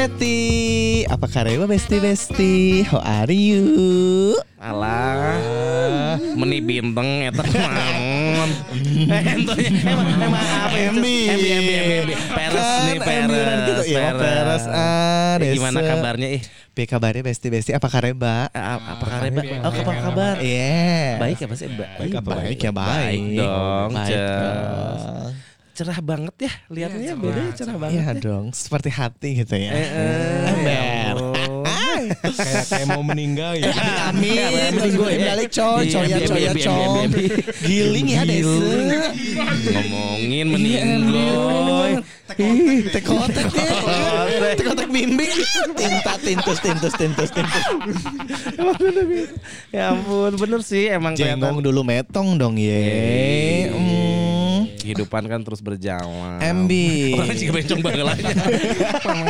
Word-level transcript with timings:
Betty. 0.00 1.04
Apa 1.04 1.28
kabar 1.28 1.68
Besti 1.68 2.00
Besti? 2.00 2.80
How 2.88 3.04
are 3.04 3.28
you? 3.28 4.32
Alah, 4.56 6.16
meni 6.32 6.64
bintang 6.64 7.28
eta. 7.28 7.44
Eh 8.40 9.20
entonya 9.36 9.68
emang 9.84 10.08
emang 10.16 10.40
apa 10.40 10.72
ya? 10.72 10.88
MB. 10.88 11.04
MB 11.04 11.44
MB 11.44 11.70
MB. 12.00 12.10
Peres 12.32 12.64
Kan 12.64 12.80
nih 12.88 12.98
peres. 12.98 13.60
gitu, 13.60 13.82
iya, 13.92 14.08
peres. 14.16 14.64
Ah, 14.64 15.36
Eh, 15.36 15.52
Gimana 15.52 15.84
kabarnya 15.84 16.28
ih? 16.32 16.42
Be 16.72 16.88
kabarnya 16.88 17.20
Besti 17.20 17.52
Besti. 17.52 17.70
Apa? 17.76 18.48
Eh, 18.48 18.64
Apa 18.64 19.04
kabar? 19.04 19.28
Mbak? 19.28 19.44
Oh, 19.60 19.72
apa 19.84 19.92
kabar? 20.00 20.34
Iya. 20.40 21.20
Baik 21.20 21.44
apa 21.44 21.54
sih? 21.54 21.68
Baik. 21.68 21.92
Baik 22.00 22.12
apa 22.16 22.28
baik 22.32 22.58
ya 22.58 22.72
baik. 22.72 23.20
Baik 23.20 23.36
dong, 23.36 23.90
Baik. 23.92 25.49
Cerah 25.80 25.96
banget 26.04 26.36
ya 26.44 26.52
lihatnya 26.68 27.00
Iya, 27.00 27.14
beda 27.16 27.32
ya, 27.32 27.32
cerah, 27.32 27.48
cerah 27.48 27.56
cerah. 27.56 27.76
banget. 27.80 27.96
Iya 27.96 28.04
ya. 28.04 28.20
dong, 28.20 28.46
seperti 28.52 28.88
hati 28.92 29.28
gitu 29.32 29.54
ya. 29.56 29.72
Eh, 29.72 29.88
eh, 29.88 30.50
Ember. 30.52 31.16
ya 32.20 32.32
kayak 32.36 32.64
kayak 32.68 32.86
mau 32.92 33.00
meninggal 33.00 33.52
ya. 33.56 33.72
Amin. 34.12 34.36
Iya, 34.36 34.68
balik 34.76 35.48
coy, 35.56 35.88
Iya, 35.88 35.92
coy 35.96 36.04
ya 36.04 36.18
iya, 36.20 36.28
coy 36.28 36.36
ya 36.36 36.52
iya, 36.52 36.52
coy. 36.52 36.76
iya, 36.76 36.84
iya. 37.08 37.36
Giling 37.64 38.08
ya 38.12 38.22
desa. 38.28 38.66
Ngomongin 39.72 40.46
meninggoy. 40.52 41.92
Ih, 42.36 42.80
tekotek 42.92 43.46
ya. 43.56 43.72
Tekotek 44.60 44.88
bimbing. 44.92 45.32
Tinta 45.74 46.14
tintus 46.20 46.58
tintus 46.60 46.92
tintus 46.92 47.30
tintus. 47.32 47.64
Ya 49.72 49.96
ampun, 49.96 50.36
bener 50.36 50.60
sih 50.60 50.92
emang 50.92 51.16
Jengong 51.16 51.64
dulu 51.64 51.80
metong 51.82 52.36
dong 52.36 52.60
ye. 52.60 53.72
Kehidupan 54.80 55.22
kan 55.24 55.40
terus 55.40 55.60
berjalan. 55.60 56.40
MB. 56.40 56.72
Orang 57.14 57.36
juga 57.36 57.52
bencong 57.56 57.80
bagelanya. 57.80 58.32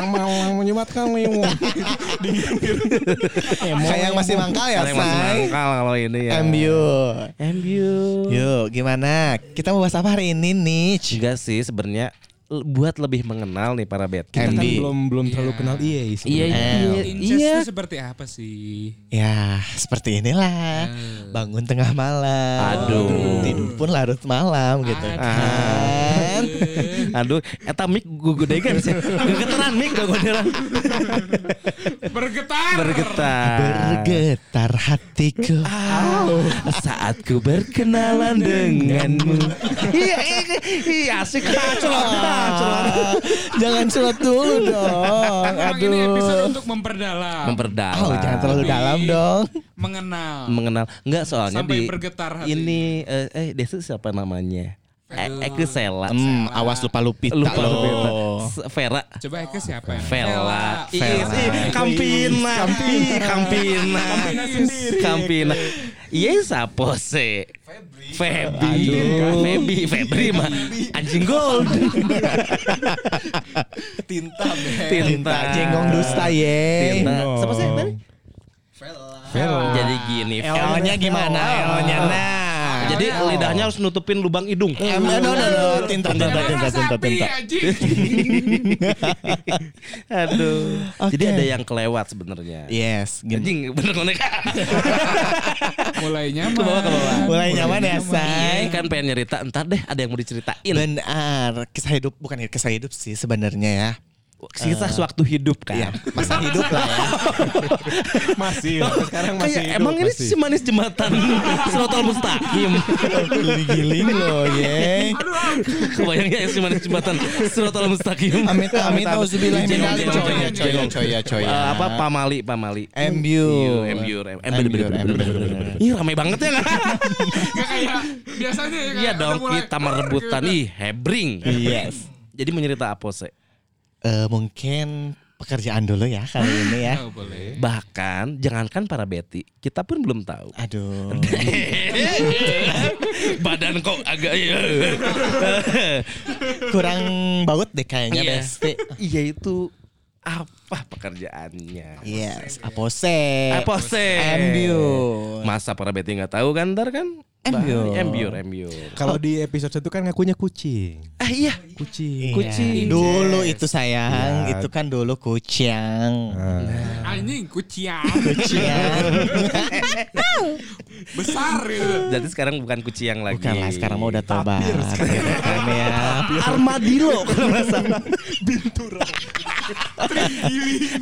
Malang 0.07 0.55
menyematkan 0.57 1.11
lewong. 1.17 1.51
Kayak 3.81 4.11
masih 4.15 4.35
mangkal 4.37 4.67
ya, 4.67 4.81
Yang 4.83 4.97
masih 4.97 5.11
say. 5.11 5.23
mangkal 5.45 5.69
kalau 5.77 5.95
ini 5.95 6.21
ya. 6.23 6.33
MBU. 6.41 6.83
MBU. 7.37 7.93
Yuk, 8.31 8.65
gimana? 8.71 9.37
Kita 9.53 9.75
mau 9.75 9.83
bahas 9.83 9.95
apa 9.95 10.15
hari 10.15 10.33
ini 10.33 10.55
nih? 10.55 10.91
Enggak 11.19 11.37
sih 11.37 11.61
sebenarnya 11.61 12.15
buat 12.51 12.99
lebih 12.99 13.23
mengenal 13.23 13.79
nih 13.79 13.87
para 13.87 14.11
bet. 14.11 14.27
Kita 14.27 14.51
kan 14.51 14.59
belum 14.59 15.07
belum 15.07 15.27
terlalu 15.31 15.53
kenal 15.55 15.77
EA 15.79 16.03
Iya 16.03 16.17
sebenarnya. 16.19 16.51
iya 16.51 17.03
iya. 17.07 17.53
itu 17.55 17.71
seperti 17.71 17.97
apa 18.03 18.27
sih? 18.27 18.91
Ya, 19.07 19.63
seperti 19.79 20.19
inilah. 20.19 20.91
Bangun 21.31 21.63
tengah 21.63 21.95
malam. 21.95 22.59
Aduh. 22.75 23.47
Tidur 23.47 23.71
pun 23.79 23.89
larut 23.95 24.19
malam 24.27 24.83
gitu 24.83 25.07
kan. 25.15 26.43
Aduh, 27.23 27.39
eta 27.63 27.87
mic 27.87 28.03
gugudegan 28.03 28.83
sih. 28.83 28.99
Gegeteran 28.99 29.73
mic 29.79 29.95
guguderan. 29.95 30.47
Bergetar. 32.11 32.75
Bergetar. 32.83 33.59
Bergetar 34.03 34.71
hatiku. 34.75 35.63
Saat 36.83 37.23
ku 37.23 37.39
berkenalan 37.39 38.43
denganmu. 38.43 39.39
Iya, 39.95 40.19
iya, 40.19 40.59
iya, 40.83 41.15
asik 41.23 41.47
Ah, 41.51 42.40
Jangan 43.57 43.87
surat 43.89 44.17
dulu 44.17 44.55
dong. 44.65 45.43
Memang 45.45 45.77
ini 45.79 45.99
episode 46.05 46.39
Aduh. 46.39 46.51
untuk 46.51 46.65
memperdalam, 46.67 47.45
Memperdalam. 47.49 48.01
Oh, 48.01 48.15
jangan 48.17 48.39
terlalu 48.39 48.63
dalam 48.65 48.99
dong. 49.05 49.43
mengenal. 49.77 50.37
mengenal 50.49 50.85
enggak 51.03 51.25
soalnya 51.25 51.65
Sampai 51.65 51.77
di 51.77 51.89
bergetar 51.89 52.33
hati. 52.37 52.53
ini 52.53 53.01
eh, 53.03 53.29
eh 53.33 53.49
Desa 53.53 53.81
siapa 53.81 54.13
namanya 54.13 54.77
Eke 55.19 55.67
Sela 55.67 56.15
Hmm, 56.15 56.47
awas 56.55 56.79
lupa 56.87 57.03
lupita 57.03 57.35
lupa 57.35 57.59
loh. 57.59 58.47
Vera. 58.71 59.03
Coba 59.19 59.37
Eke 59.43 59.59
siapa? 59.59 59.99
Ya? 59.99 60.01
Vela 60.07 60.87
Vela. 60.87 61.35
Ih, 61.35 61.71
Kampina. 61.75 62.55
Ih, 62.87 63.19
Kampina. 63.19 64.05
Kampina 65.03 65.55
Iya 66.11 66.43
sapo 66.43 66.95
se 66.99 67.47
Febi 68.15 68.91
Febi 69.47 69.77
Febri 69.87 70.35
mah 70.35 70.51
Anjing 70.95 71.23
gold. 71.23 71.71
Tinta 74.11 74.49
be. 74.59 74.71
Tinta. 74.91 75.35
Jengong 75.55 75.87
dusta 75.95 76.27
ye. 76.31 76.99
Tinta. 76.99 77.15
Siapa 77.39 77.55
sih 77.55 77.67
tadi? 77.79 77.93
Vela. 79.31 79.71
Jadi 79.71 79.95
gini 80.11 80.37
L-nya 80.43 80.95
gimana? 80.99 81.39
L-nya 81.79 81.99
nah. 82.11 82.50
Jadi 82.91 83.07
lidahnya 83.11 83.63
harus 83.69 83.79
nutupin 83.79 84.19
lubang 84.19 84.47
hidung 84.47 84.75
no, 84.75 85.15
no, 85.21 85.31
no, 85.33 85.47
no. 85.47 85.67
Tinta, 85.87 86.11
tinta, 86.13 86.41
tinta, 86.47 86.69
tinta, 86.71 86.97
tinta. 86.99 87.27
Aduh. 90.25 90.81
Jadi 91.11 91.25
ada 91.27 91.45
yang 91.57 91.63
kelewat 91.65 92.11
sebenarnya. 92.13 92.67
Yes, 92.71 93.23
Anjing 93.25 93.71
bener 93.75 93.93
konek. 93.95 94.19
Mulai 96.03 96.33
nyaman. 96.35 96.57
Ke 96.57 96.63
bawah, 96.65 96.81
ke 96.83 96.91
bawah. 96.91 97.17
mulai 97.29 97.49
nyaman 97.55 97.81
ya, 97.85 97.97
Iya 97.99 98.01
say. 98.01 98.61
kan 98.73 98.85
pengen 98.89 99.13
nyerita 99.13 99.43
entar 99.45 99.65
deh 99.69 99.81
ada 99.85 99.99
yang 100.01 100.11
mau 100.13 100.19
diceritain. 100.19 100.73
Benar, 100.75 101.69
kisah 101.71 101.93
hidup 101.93 102.15
bukan 102.19 102.41
kisah 102.49 102.73
hidup 102.73 102.91
sih 102.95 103.15
sebenarnya 103.15 103.71
ya. 103.71 103.91
Kisah 104.51 104.89
sewaktu 104.89 105.21
hidup 105.23 105.61
Iya, 105.69 105.93
kan. 105.93 106.17
masa 106.17 106.35
hidup 106.41 106.65
lah 106.65 106.81
ya. 106.81 106.99
Masih 108.43 108.75
sekarang 109.05 109.35
masih 109.37 109.53
Kayak 109.53 109.65
hidup, 109.67 109.79
emang 109.79 109.95
ini 109.95 110.09
masih. 110.09 110.27
si 110.27 110.35
manis 110.35 110.63
jembatan 110.63 111.11
Sirotol 111.73 112.03
Mustaqim. 112.09 112.73
Giling-giling 113.29 114.09
loh, 114.11 114.45
ye. 114.51 115.13
Kebayangnya 115.93 116.39
ya 116.41 116.49
si 116.49 116.59
manis 116.59 116.81
jembatan 116.81 117.15
Sirotol 117.47 117.87
Mustaqim. 117.89 118.45
Amit 118.45 118.73
amit 118.73 119.07
auzubillah 119.07 119.61
min 119.61 119.69
Jengong, 119.71 119.93
dzalik. 119.93 120.07
jengong, 120.09 120.31
Coy, 120.51 120.65
coy, 120.65 120.89
coy, 120.89 121.07
ya, 121.07 121.21
coy. 121.21 121.45
Apa 121.45 121.87
pamali 121.97 122.39
pamali. 122.41 122.85
MBU. 122.91 123.49
Iya, 123.51 123.93
MBU. 123.93 124.19
MBU, 124.25 124.65
MBU. 124.81 125.15
Ih 125.79 125.93
ramai 125.93 126.15
banget 126.15 126.39
ya 126.39 126.51
nggak? 126.51 126.67
Gak 127.51 127.67
kayak 127.67 128.01
biasanya 128.37 128.79
ya. 128.81 128.93
Iya 128.99 129.13
dong 129.15 129.37
kita 129.49 129.77
merebutan 129.77 130.41
gitu. 130.45 130.55
ih 130.55 130.65
hebring. 130.71 131.31
Yes. 131.45 132.09
Jadi 132.33 132.51
mencerita 132.51 132.93
apa 132.93 133.09
sih? 133.11 133.29
Eh, 134.01 134.27
mungkin 134.33 135.13
pekerjaan 135.37 135.85
dulu 135.85 136.05
ya 136.05 136.25
kali 136.25 136.49
ini 136.49 136.79
ya. 136.85 136.95
Oh, 137.05 137.13
boleh. 137.13 137.57
Bahkan 137.57 138.39
jangankan 138.39 138.85
para 138.85 139.05
Betty, 139.05 139.45
kita 139.59 139.85
pun 139.85 140.01
belum 140.01 140.25
tahu. 140.25 140.53
Aduh. 140.57 141.17
Badan 143.45 143.81
kok 143.81 144.01
agak 144.05 144.35
ya. 144.37 144.61
Kurang 146.73 147.01
baut 147.45 147.69
deh 147.73 147.85
kayaknya, 147.85 148.21
Iya. 148.21 148.33
Besti. 148.41 148.73
Iya 148.97 149.21
itu 149.33 149.69
apa 150.21 150.85
pekerjaannya? 150.93 152.05
Yes, 152.05 152.61
apose. 152.61 153.57
Apose. 153.57 154.21
MBU. 154.37 154.85
Masa 155.43 155.73
para 155.73 155.91
Betty 155.91 156.13
nggak 156.13 156.37
tahu 156.37 156.53
kan 156.53 156.77
ntar 156.77 156.93
kan? 156.93 157.09
Embiur. 157.41 157.97
Embiur, 157.97 158.33
embiur. 158.37 158.93
Kalau 158.93 159.17
di 159.17 159.41
episode 159.41 159.73
satu 159.73 159.89
kan 159.89 160.05
ngakunya 160.05 160.37
kucing. 160.37 161.01
Ah 161.17 161.33
iya, 161.33 161.57
Kucing. 161.73 162.37
Kucing. 162.37 162.85
Iya. 162.85 162.93
Dulu 162.93 163.41
itu 163.49 163.65
sayang, 163.65 164.45
Iya. 164.45 164.61
itu 164.61 164.69
kan 164.69 164.85
dulu 164.85 165.17
kucing. 165.17 166.37
Nah, 166.37 167.17
Anjing 167.17 167.49
kucian 167.49 168.05
Kucing. 168.05 168.61
besar 171.17 171.65
gitu. 171.65 172.13
jadi 172.13 172.27
sekarang 172.29 172.61
bukan 172.61 172.85
kucing 172.85 173.25
lagi. 173.25 173.41
Bukan 173.41 173.57
lah, 173.57 173.71
sekarang 173.73 173.97
mau 173.97 174.13
udah 174.13 174.21
tobat. 174.21 174.61
gitu 174.61 175.33
kan 175.41 175.65
ya. 175.65 175.97
Armadillo 176.45 177.25
kalau 177.25 177.47
nggak 177.49 177.67
salah. 177.67 178.01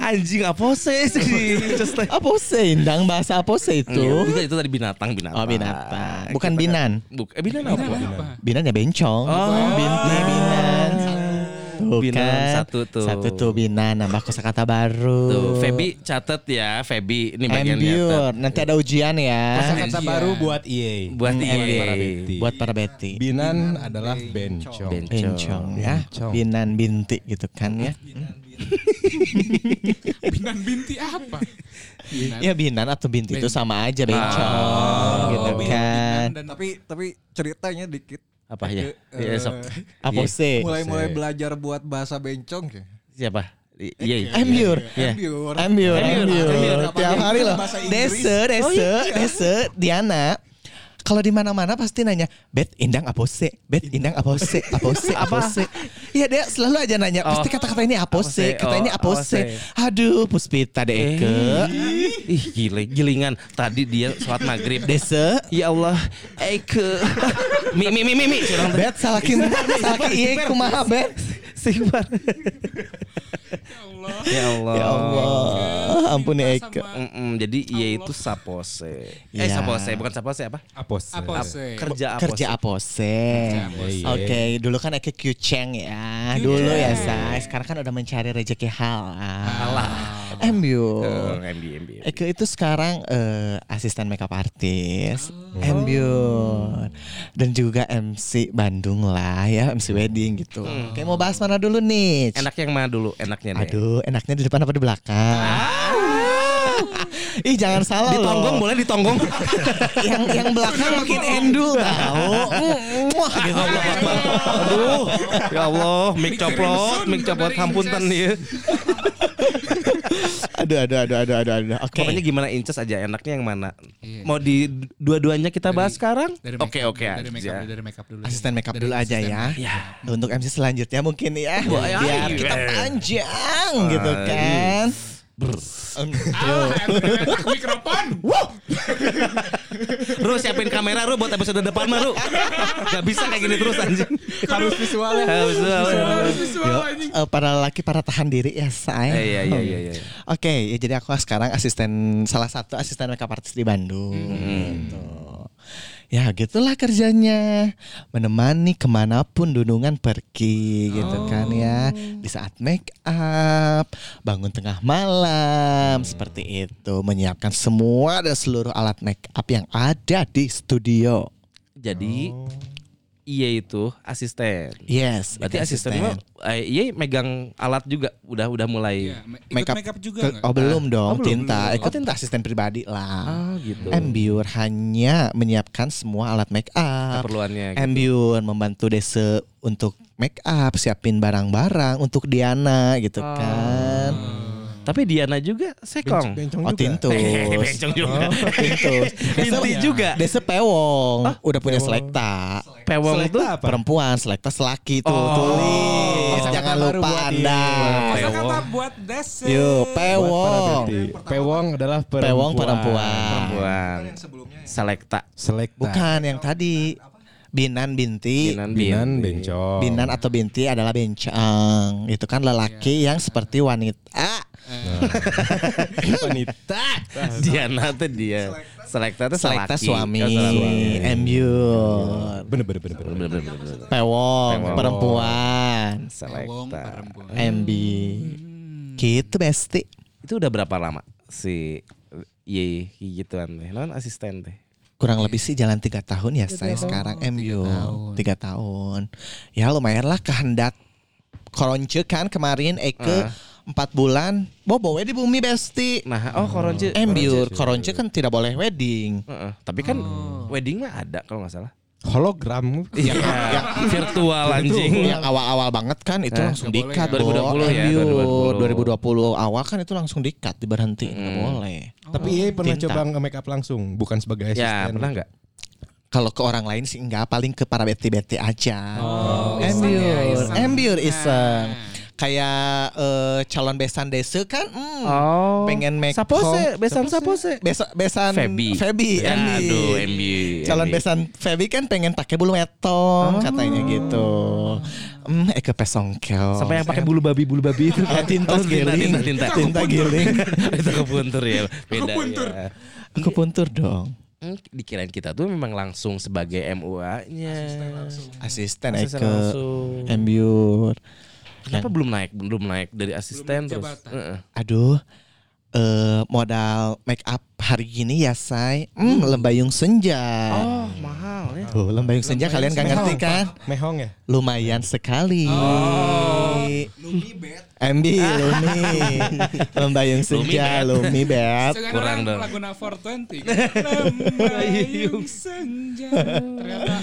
Anjing 0.01 0.43
apose 0.45 0.95
sih. 1.11 1.59
Just 1.75 1.97
like- 1.97 2.11
Apose, 2.11 2.55
indang 2.75 3.05
bahasa 3.05 3.37
apose 3.37 3.73
itu. 3.75 3.91
Iya, 4.29 4.47
itu 4.47 4.55
tadi 4.55 4.71
binatang 4.71 5.13
binatang. 5.13 5.37
Oh 5.37 5.45
binatang, 5.45 6.28
bukan 6.35 6.53
binan. 6.57 6.91
Buk, 7.13 7.33
eh, 7.37 7.43
binan 7.43 7.63
apa? 7.69 7.85
Apa? 7.85 8.25
Binan 8.43 8.69
ya 8.69 8.73
bencong. 8.75 9.25
Oh. 9.29 9.53
Binti 9.77 10.17
binan. 10.27 10.88
Tuh 11.79 12.01
Binan 12.03 12.19
kan. 12.21 12.55
satu 12.59 12.79
tuh. 12.85 13.07
Satu 13.07 13.29
tuh 13.33 13.51
binan, 13.53 13.95
nambah 13.97 14.21
kosakata 14.21 14.63
baru. 14.63 15.23
Tuh, 15.31 15.49
Feby 15.59 16.03
catet 16.03 16.43
ya, 16.51 16.83
Feby 16.83 17.35
ini 17.35 17.47
bagian 17.47 17.79
Embur. 17.79 18.35
nyatet. 18.35 18.35
Nanti 18.37 18.59
ada 18.61 18.75
ujian 18.75 19.15
ya. 19.15 19.47
kata 19.79 19.99
Iya. 19.99 20.05
baru 20.05 20.31
buat 20.37 20.63
EA. 20.65 20.97
Buat 21.13 21.35
Betty. 21.39 22.37
Buat 22.37 22.55
para 22.55 22.73
Betty. 22.73 23.13
Binan 23.17 23.57
adalah 23.77 24.15
bencong. 24.15 24.91
Ben- 24.91 25.07
Bencong 25.09 25.67
ya. 25.75 26.03
Bencong. 26.03 26.33
Binan 26.35 26.69
binti 26.75 27.23
gitu 27.23 27.47
kan 27.49 27.79
ya. 27.79 27.95
Binan 30.21 30.57
binti 30.61 30.95
apa? 30.99 31.39
Binan. 32.09 32.39
Ya 32.41 32.53
binan 32.53 32.87
atau 32.89 33.07
binti 33.07 33.33
itu 33.33 33.47
Ben- 33.47 33.55
sama 33.55 33.87
aja 33.87 34.03
bencong 34.03 34.51
Oh, 34.51 35.31
gitu 35.31 35.51
binan 35.59 35.71
kan. 35.71 36.27
dan 36.35 36.45
tapi 36.49 36.81
tapi 36.83 37.07
ceritanya 37.31 37.85
dikit 37.87 38.19
Apa 38.49 38.65
ya? 38.73 38.97
Eh, 39.13 39.29
Ya, 39.29 39.37
sok. 39.37 39.61
Apose. 40.01 40.65
mulai 40.65 40.83
mulai 40.89 41.07
Saya. 41.13 41.15
belajar 41.15 41.51
buat 41.53 41.85
bahasa 41.85 42.17
bencong 42.17 42.65
ya 42.73 42.85
Siapa? 43.13 43.53
Iya. 43.79 43.95
iya. 44.01 44.17
Iya. 44.17 44.29
Embur, 44.43 44.79
embur. 45.55 46.01
embur. 46.03 46.49
Tiap 46.99 47.15
hari 47.23 47.41
loh. 47.47 47.55
Dese, 47.87 48.37
dese, 48.51 48.91
dese, 49.15 49.53
Diana. 49.79 50.35
Kalau 51.09 51.25
di 51.25 51.33
mana-mana 51.33 51.73
pasti 51.73 52.05
nanya, 52.05 52.29
"Bet 52.53 52.77
indang 52.77 53.09
apose? 53.09 53.49
Bet 53.65 53.89
indang 53.89 54.13
apose? 54.13 54.61
Apose? 54.69 55.17
Apose?" 55.25 55.65
Iya 56.13 56.29
dia 56.29 56.45
selalu 56.45 56.85
aja 56.85 56.97
nanya, 57.01 57.25
Oh. 57.25 57.33
pasti 57.33 57.49
kata-kata 57.49 57.81
ini 57.81 57.97
apose, 57.97 58.53
Apose, 58.53 58.61
kata 58.61 58.77
ini 58.77 58.91
oh, 58.93 58.97
apose. 59.01 59.41
apose. 59.41 59.81
Aduh, 59.81 60.29
Puspita 60.29 60.85
deh 60.85 61.17
ke. 61.17 61.33
Ih 62.29 62.45
gile, 62.53 62.85
gilingan. 62.85 63.41
Tadi 63.57 63.89
dia 63.89 64.13
sholat 64.21 64.45
maghrib. 64.45 64.85
Dese 64.85 65.41
Ya 65.49 65.73
Allah, 65.73 65.97
Eke. 66.37 67.01
Mi 67.79 67.89
mi 67.89 68.05
mi 68.05 68.13
mi 68.13 68.29
mi. 68.29 68.39
Teh. 68.45 68.57
Bet 68.77 69.01
salakin 69.01 69.49
salakin 69.81 70.13
iya 70.21 70.45
kumaha 70.45 70.85
bet. 70.85 71.17
Sigbar. 71.69 72.05
Ya 74.29 74.45
Allah. 74.55 74.75
Ya 74.79 74.87
Allah, 74.89 76.15
ampuni 76.15 76.43
Eke. 76.45 76.81
Mm-mm, 76.81 77.37
jadi 77.37 77.59
iya 77.67 77.87
itu 77.99 78.13
sapose. 78.15 79.11
Eh 79.35 79.37
Iya. 79.37 79.61
sapose, 79.61 79.91
bukan 79.99 80.13
sapose 80.13 80.43
apa? 80.47 80.61
Apos. 80.73 81.11
Apose. 81.13 81.75
Kerja 81.77 82.17
apose. 82.17 82.23
Kerja 82.25 82.47
apose. 82.55 83.15
apose. 83.59 84.05
Oke, 84.07 84.41
dulu 84.63 84.77
kan 84.79 84.95
Eke 84.97 85.11
kuceng 85.13 85.75
ya. 85.77 86.37
Dulu 86.39 86.71
ya, 86.71 86.95
say. 86.95 87.43
Sekarang 87.43 87.67
kan 87.67 87.77
udah 87.83 87.93
mencari 87.93 88.31
rezeki 88.31 88.69
halal. 88.71 89.49
MU. 90.39 91.03
Oh, 91.03 91.35
MB 91.39 91.65
MB. 91.83 91.91
Eke 92.07 92.31
itu 92.31 92.45
sekarang 92.47 93.03
eh, 93.07 93.59
asisten 93.67 94.07
makeup 94.07 94.31
artist, 94.31 95.35
MU, 95.55 96.11
dan 97.35 97.51
juga 97.51 97.85
MC 97.91 98.55
Bandung 98.55 99.03
lah 99.03 99.47
ya, 99.47 99.75
MC 99.75 99.91
wedding 99.93 100.41
gitu. 100.41 100.63
Oke, 100.63 101.03
mau 101.03 101.19
bahas 101.19 101.37
mana 101.43 101.59
dulu 101.59 101.83
nih? 101.83 102.33
Enak 102.39 102.55
yang 102.55 102.71
mana 102.71 102.87
dulu? 102.87 103.11
Enaknya 103.19 103.59
deh. 103.59 103.63
Aduh, 103.67 103.99
enaknya 104.07 104.35
di 104.39 104.45
depan 104.47 104.63
apa 104.63 104.73
di 104.73 104.81
belakang? 104.81 105.39
Ih, 107.39 107.55
jangan 107.55 107.83
salah 107.87 108.11
Ditonggong 108.15 108.59
loh. 108.59 108.63
boleh 108.67 108.75
ditonggong. 108.83 109.19
yang 110.03 110.23
yang 110.27 110.51
belakang 110.51 110.91
makin 110.99 111.23
endul 111.23 111.71
tahu. 111.75 112.35
Wah, 113.15 113.35
gitu. 113.47 113.63
Aduh. 114.43 115.03
Ya 115.55 115.63
Allah, 115.71 116.19
mic 116.19 116.35
coplot, 116.35 117.07
mic 117.07 117.23
coplot 117.23 117.55
hampunten 117.55 118.03
dia. 118.11 118.35
Aduh, 120.59 120.79
aduh, 120.83 120.99
aduh, 121.07 121.17
aduh, 121.23 121.37
aduh, 121.39 121.55
aduh. 121.55 121.79
Oke. 121.87 122.03
Pokoknya 122.03 122.23
gimana 122.23 122.47
inces 122.51 122.75
aja 122.75 123.07
enaknya 123.07 123.39
yang 123.39 123.47
mana? 123.47 123.71
Iya. 124.03 124.23
Mau 124.27 124.43
di 124.43 124.67
dua-duanya 124.99 125.55
kita 125.55 125.71
bahas 125.71 125.95
sekarang? 125.95 126.35
Dari 126.43 126.59
Oke 126.59 126.83
makeup, 126.83 126.91
oke 126.91 127.07
Dari 127.07 127.31
makeup 127.31 127.47
aja. 127.47 127.53
dulu, 127.55 127.69
dari 127.71 127.83
makeup 127.83 128.07
dulu. 128.11 128.23
Asisten 128.27 128.53
makeup 128.55 128.75
dulu 128.75 128.95
aja 128.95 129.17
ya. 129.23 129.43
Ya. 129.55 129.77
Untuk 130.03 130.35
MC 130.35 130.51
selanjutnya 130.51 131.01
mungkin 131.01 131.39
ya. 131.39 131.63
Biar 131.63 132.31
kita 132.35 132.57
panjang 132.75 133.75
gitu 133.87 134.11
Ayo. 134.11 134.27
kan. 134.27 134.87
Ah, 135.39 136.03
mikrofon. 137.47 138.07
Ru 140.19 140.35
siapin 140.35 140.67
kamera 140.67 141.07
Ru 141.07 141.15
buat 141.15 141.31
episode 141.31 141.63
depan 141.63 141.87
mah 141.87 142.03
Ru. 142.03 142.13
Gak 142.85 143.05
bisa 143.07 143.23
kayak 143.25 143.43
gini 143.43 143.55
terus 143.55 143.79
anjing. 143.79 144.11
Harus 144.45 144.75
visualnya. 144.75 145.25
Harus 145.25 145.57
Harus 145.59 146.37
visual 146.37 146.67
Yo, 146.67 146.79
anjing. 146.83 147.11
eh, 147.13 147.27
para 147.27 147.55
laki 147.57 147.81
para 147.81 148.03
tahan 148.03 148.27
diri 148.27 148.51
ya 148.53 148.67
saya. 148.67 149.15
Eh, 149.15 149.27
Iya 149.29 149.43
iya 149.47 149.61
iya 149.61 149.79
iya. 149.89 149.93
Oke, 150.27 150.75
ya 150.75 150.77
jadi 150.77 150.99
aku 150.99 151.15
sekarang 151.15 151.55
asisten 151.55 151.91
salah 152.27 152.51
satu 152.51 152.75
asisten 152.75 153.07
makeup 153.07 153.31
artist 153.31 153.55
di 153.55 153.63
Bandung. 153.63 154.19
Hmm. 154.19 154.91
Gitu. 154.91 154.99
Ya 156.09 156.25
gitulah 156.33 156.73
kerjanya. 156.73 157.77
Menemani 158.17 158.73
ke 158.73 158.89
mana 158.89 159.29
pun 159.29 159.53
Dunungan 159.53 160.01
pergi 160.01 160.89
gitu 160.89 161.19
kan 161.29 161.53
ya. 161.53 161.93
Di 161.93 162.25
saat 162.33 162.57
make 162.65 162.97
up 163.05 163.93
Bangun 164.25 164.49
tengah 164.49 164.81
malam 164.81 166.01
Seperti 166.01 166.65
itu. 166.65 167.05
Menyiapkan 167.05 167.53
semua 167.53 168.25
dan 168.25 168.33
seluruh 168.33 168.73
alat 168.73 168.97
make 169.05 169.29
up 169.37 169.45
yang 169.53 169.69
ada 169.69 170.25
di 170.25 170.49
studio. 170.49 171.29
Jadi 171.77 172.33
iya 173.29 173.49
itu 173.55 173.93
asisten. 174.01 174.73
Yes 174.83 175.37
Berarti 175.37 175.61
asisten 175.61 175.93
eh, 176.41 176.63
iya 176.63 176.89
megang 176.91 177.53
alat 177.55 177.85
juga 177.85 178.09
udah 178.23 178.49
udah 178.49 178.65
mulai. 178.67 179.13
Iya, 179.13 179.21
ma- 179.23 179.37
ikut 179.39 179.53
Makeup 179.55 179.77
makeup 179.77 179.99
juga 179.99 180.21
Ke- 180.23 180.31
nggak? 180.33 180.43
Oh 180.43 180.53
belum 180.53 180.83
dong 180.89 181.11
Oh, 181.11 181.17
belum, 181.17 181.29
Tinta 181.45 181.61
belum. 181.67 181.77
Ikut 181.77 181.91
tinta 181.93 182.11
asisten 182.11 182.41
pribadi 182.41 182.83
lah 182.83 183.21
Ah 183.23 183.55
gitu. 183.59 183.91
Embiur 183.91 184.49
hanya 184.55 185.29
menyiapkan 185.33 185.91
semua 185.91 186.33
alat 186.33 186.49
make 186.49 186.73
up 186.73 187.21
Keperluannya. 187.21 187.75
gitu. 187.75 187.83
Embiur 187.83 188.41
membantu 188.41 188.89
Dese 188.89 189.29
untuk 189.61 189.93
make 190.17 190.41
up, 190.43 190.73
siapin 190.75 191.19
barang-barang 191.19 191.99
untuk 191.99 192.25
Diana 192.25 192.97
gitu 192.97 193.21
Oh. 193.21 193.35
kan. 193.35 194.13
Tapi 194.89 195.05
Diana 195.05 195.37
juga 195.37 195.77
sekong. 195.85 196.33
Bencong 196.33 196.63
Oh 196.65 196.73
juga. 196.73 196.81
tintus. 196.81 197.13
Hehehe, 197.13 197.57
bencong 197.69 197.93
juga. 197.93 198.21
Oh, 198.25 198.53
tintus. 198.57 199.11
Binti 199.37 199.71
juga. 199.85 200.11
Dese 200.17 200.41
pewong. 200.41 201.29
Udah 201.45 201.61
punya 201.61 201.77
selekta. 201.77 202.65
Pewong 202.89 203.21
Selekta 203.21 203.37
tuh 203.37 203.43
apa? 203.45 203.65
Perempuan, 203.69 204.17
selekta 204.17 204.49
selaki 204.49 205.05
tuh. 205.05 205.13
Oh. 205.13 205.37
Tulis. 205.37 206.41
Kosakata 206.41 206.57
Jangan 206.57 206.77
lupa 206.81 207.05
buat 207.05 207.29
Anda. 207.29 207.61
Pewong. 208.17 208.33
kata 208.33 208.59
buat 208.73 208.93
Buat 208.97 208.97
para 209.05 209.93
pewong. 209.93 210.85
Pewong 211.29 211.67
adalah 211.77 212.01
perempuan. 212.01 212.25
Pewong 212.25 212.53
perempuan. 212.57 213.13
Perempuan. 213.29 213.99
Sebelumnya 214.17 214.59
Selekta. 214.65 215.21
Selekta. 215.37 215.81
Bukan 215.85 216.19
yang 216.25 216.41
tadi. 216.41 216.97
Binan 217.49 217.97
binti. 217.97 218.53
Binan 218.57 218.73
Binan 218.77 219.09
binti. 219.21 219.25
bencong. 219.45 219.81
Binan 219.85 220.09
atau 220.09 220.29
binti 220.29 220.65
adalah 220.65 220.93
bencang. 220.97 222.09
Itu 222.09 222.25
kan 222.25 222.41
lelaki 222.41 223.05
yang 223.05 223.21
seperti 223.21 223.61
wanita. 223.61 224.48
wanita. 226.25 226.85
Diana 227.41 227.93
tuh 227.93 228.09
dia. 228.09 228.53
Selekta 228.85 229.29
tuh 229.29 229.37
Selekta 229.37 229.77
selaki. 229.77 229.87
suami. 229.87 230.19
Oh, 230.21 230.29
suami. 230.29 230.69
Embiur. 231.03 232.45
Bener 232.45 232.65
bener 232.65 232.81
bener. 232.81 232.97
bener. 232.99 233.29
Bener. 233.29 233.87
Pewong, 233.87 234.61
perempuan. 234.73 236.09
Pewong 236.09 236.11
Selekta. 236.11 236.81
perempuan. 236.85 237.29
MB. 237.33 237.71
Gitu 238.97 239.35
besti. 239.37 239.83
Itu 240.21 240.37
udah 240.37 240.51
berapa 240.51 240.77
lama 240.77 241.01
si 241.29 241.85
Ye 242.43 242.89
gituan 242.97 243.61
teh. 243.61 243.71
Non 243.71 243.93
asisten 243.93 244.41
teh. 244.41 244.57
Kurang 244.99 245.23
lebih 245.23 245.39
sih 245.39 245.55
jalan 245.55 245.79
tiga 245.79 246.03
tahun 246.03 246.35
ya 246.35 246.49
saya 246.49 246.75
sekarang 246.75 247.21
MU 247.31 247.63
tiga 248.17 248.35
tahun. 248.35 249.07
Ya 249.53 249.71
lumayan 249.71 250.09
lah 250.09 250.19
kehendak 250.19 250.75
koronce 251.53 252.03
kan 252.03 252.27
kemarin 252.27 252.81
Eke 252.81 253.29
Ah. 253.29 253.31
Empat 253.69 253.93
bulan 253.93 254.49
bobo 254.63 254.97
di 254.97 255.13
bumi 255.13 255.39
besti. 255.39 256.01
Nah, 256.03 256.33
oh 256.35 256.49
koronce. 256.49 256.91
Embiur 256.91 257.53
koronce 257.53 257.93
kan 257.93 258.09
tidak 258.09 258.33
boleh 258.33 258.53
wedding. 258.55 259.21
Heeh, 259.23 259.53
tapi 259.61 259.81
kan 259.83 260.01
wedding 260.49 260.81
mah 260.81 260.97
ada 260.97 261.21
kalau 261.23 261.45
nggak 261.45 261.53
salah. 261.53 261.73
Hologram. 261.99 262.87
Iya, 262.95 263.11
virtual 263.93 264.55
anjing. 264.55 265.03
Yang 265.05 265.19
awal-awal 265.21 265.69
banget 265.69 265.99
kan 266.01 266.23
itu 266.23 266.39
Eh, 266.39 266.47
langsung 266.47 266.71
dikat 266.71 267.11
ya. 267.11 267.19
2020 267.19 267.59
ya, 267.67 267.85
Embiur 267.91 268.07
2020 268.55 269.35
2020. 269.35 269.35
awal 269.37 269.63
kan 269.67 269.79
itu 269.79 269.93
langsung 269.93 270.21
dikat 270.23 270.55
diberhenti 270.57 271.11
nggak 271.11 271.35
boleh. 271.37 271.81
Tapi 272.09 272.29
iya 272.31 272.47
pernah 272.55 272.73
Tinta. 272.73 272.87
coba 272.89 273.01
nge-make 273.05 273.37
up 273.37 273.47
langsung, 273.47 273.99
bukan 273.99 274.17
sebagai 274.17 274.47
asisten. 274.49 274.65
Ya, 274.65 274.89
pernah 274.89 275.11
nggak? 275.13 275.29
Kalau 276.09 276.31
ke 276.33 276.41
orang 276.41 276.65
lain 276.65 276.89
sih 276.89 276.97
enggak, 276.97 277.29
paling 277.29 277.53
ke 277.53 277.67
para 277.67 277.85
beti-beti 277.85 278.41
aja. 278.41 278.97
Oh, 278.97 279.61
ya, 279.61 279.69
Embiur, 279.69 280.25
iseng. 280.25 280.55
embiur 280.57 280.97
Nah. 280.97 281.05
iseng. 281.05 281.67
Kayak 282.19 282.59
eh, 282.93 283.41
calon 283.47 283.79
besan 283.79 284.11
desa 284.11 284.43
kan, 284.43 284.67
hmm, 284.67 285.07
Oh. 285.07 285.63
pengen 285.65 285.97
make 285.97 286.13
Sapose, 286.13 286.43
home. 286.43 286.75
besan 286.77 287.07
sapose. 287.07 287.63
Besa, 287.63 287.87
besan 287.95 288.35
Feby. 288.35 288.75
Feby, 288.75 289.23
Ya, 289.23 289.33
Embi. 289.33 289.55
aduh, 289.63 289.93
Embi, 289.97 290.33
Calon 290.67 290.85
Embi. 290.85 290.93
besan 290.93 291.19
Feby 291.31 291.71
kan 291.71 291.87
pengen 291.87 292.13
pakai 292.13 292.35
bulu 292.35 292.53
metong 292.53 293.39
katanya 293.39 293.87
gitu. 293.87 294.29
Hmm, 295.23 295.47
Eke 295.53 295.71
pesongkel. 295.71 296.59
Sampai 296.59 296.83
yang 296.83 296.89
pakai 296.89 297.07
bulu 297.07 297.21
babi 297.21 297.47
bulu 297.47 297.63
babi 297.63 297.95
itu. 297.95 298.03
Oh, 298.11 298.25
tinta 298.27 298.51
Oh, 298.51 298.63
giling, 298.63 299.15
tinta, 299.15 299.23
tinta, 299.23 299.47
tinta 299.55 299.81
giling. 299.85 300.29
itu 300.83 300.91
kepuntur 300.91 301.45
ya. 301.45 301.71
Beda 301.87 302.03
Kepuntur. 302.11 302.47
ya. 302.49 302.67
Aku 303.15 303.31
puntur 303.31 303.67
dong. 303.69 304.11
Hmm, 304.39 304.59
Dikirain 304.69 305.07
kita 305.07 305.31
tuh 305.33 305.47
memang 305.47 305.71
langsung 305.71 306.17
sebagai 306.17 306.63
MUA-nya. 306.73 307.55
Asisten 308.41 308.91
Asisten 308.91 308.91
Eke, 308.97 309.19
langsung. 309.21 310.07
embiur. 310.09 310.99
Kenapa 311.69 311.89
belum 311.93 312.09
naik? 312.09 312.31
Belum 312.33 312.63
naik 312.65 312.89
dari 312.91 313.13
asisten 313.13 313.69
terus. 313.69 314.01
Heeh. 314.09 314.41
Aduh, 314.57 314.97
eh 315.77 316.25
modal 316.33 316.97
make 317.05 317.21
up 317.29 317.45
hari 317.61 317.85
gini 317.85 318.25
ya 318.25 318.33
say, 318.33 318.89
hmm, 318.97 319.21
lembayung 319.21 319.69
senja. 319.69 320.17
Oh, 320.57 320.89
mahal 321.05 321.53
ya. 321.53 321.69
Tuh, 321.69 321.93
lembayung 321.93 322.25
senja 322.25 322.49
kalian 322.49 322.73
gak 322.73 322.89
ngerti 322.89 323.15
kan? 323.21 323.45
Mehong 323.69 324.01
ya? 324.01 324.09
Lumayan 324.25 324.81
sekali. 324.81 325.45
Lumi 326.97 327.37
bet. 327.37 327.68
Embi, 327.79 328.19
Lumi, 328.19 329.23
lembayung 329.71 330.27
senja, 330.27 330.83
Lumi. 330.83 331.23
Sekarang 331.23 331.95
Kurang 331.95 332.19
dong. 332.27 332.39
lagu 332.43 332.59
na 332.59 332.75
420 332.75 333.47
Lembayung 334.35 335.27
senja 335.31 336.11
Ternyata 336.43 336.99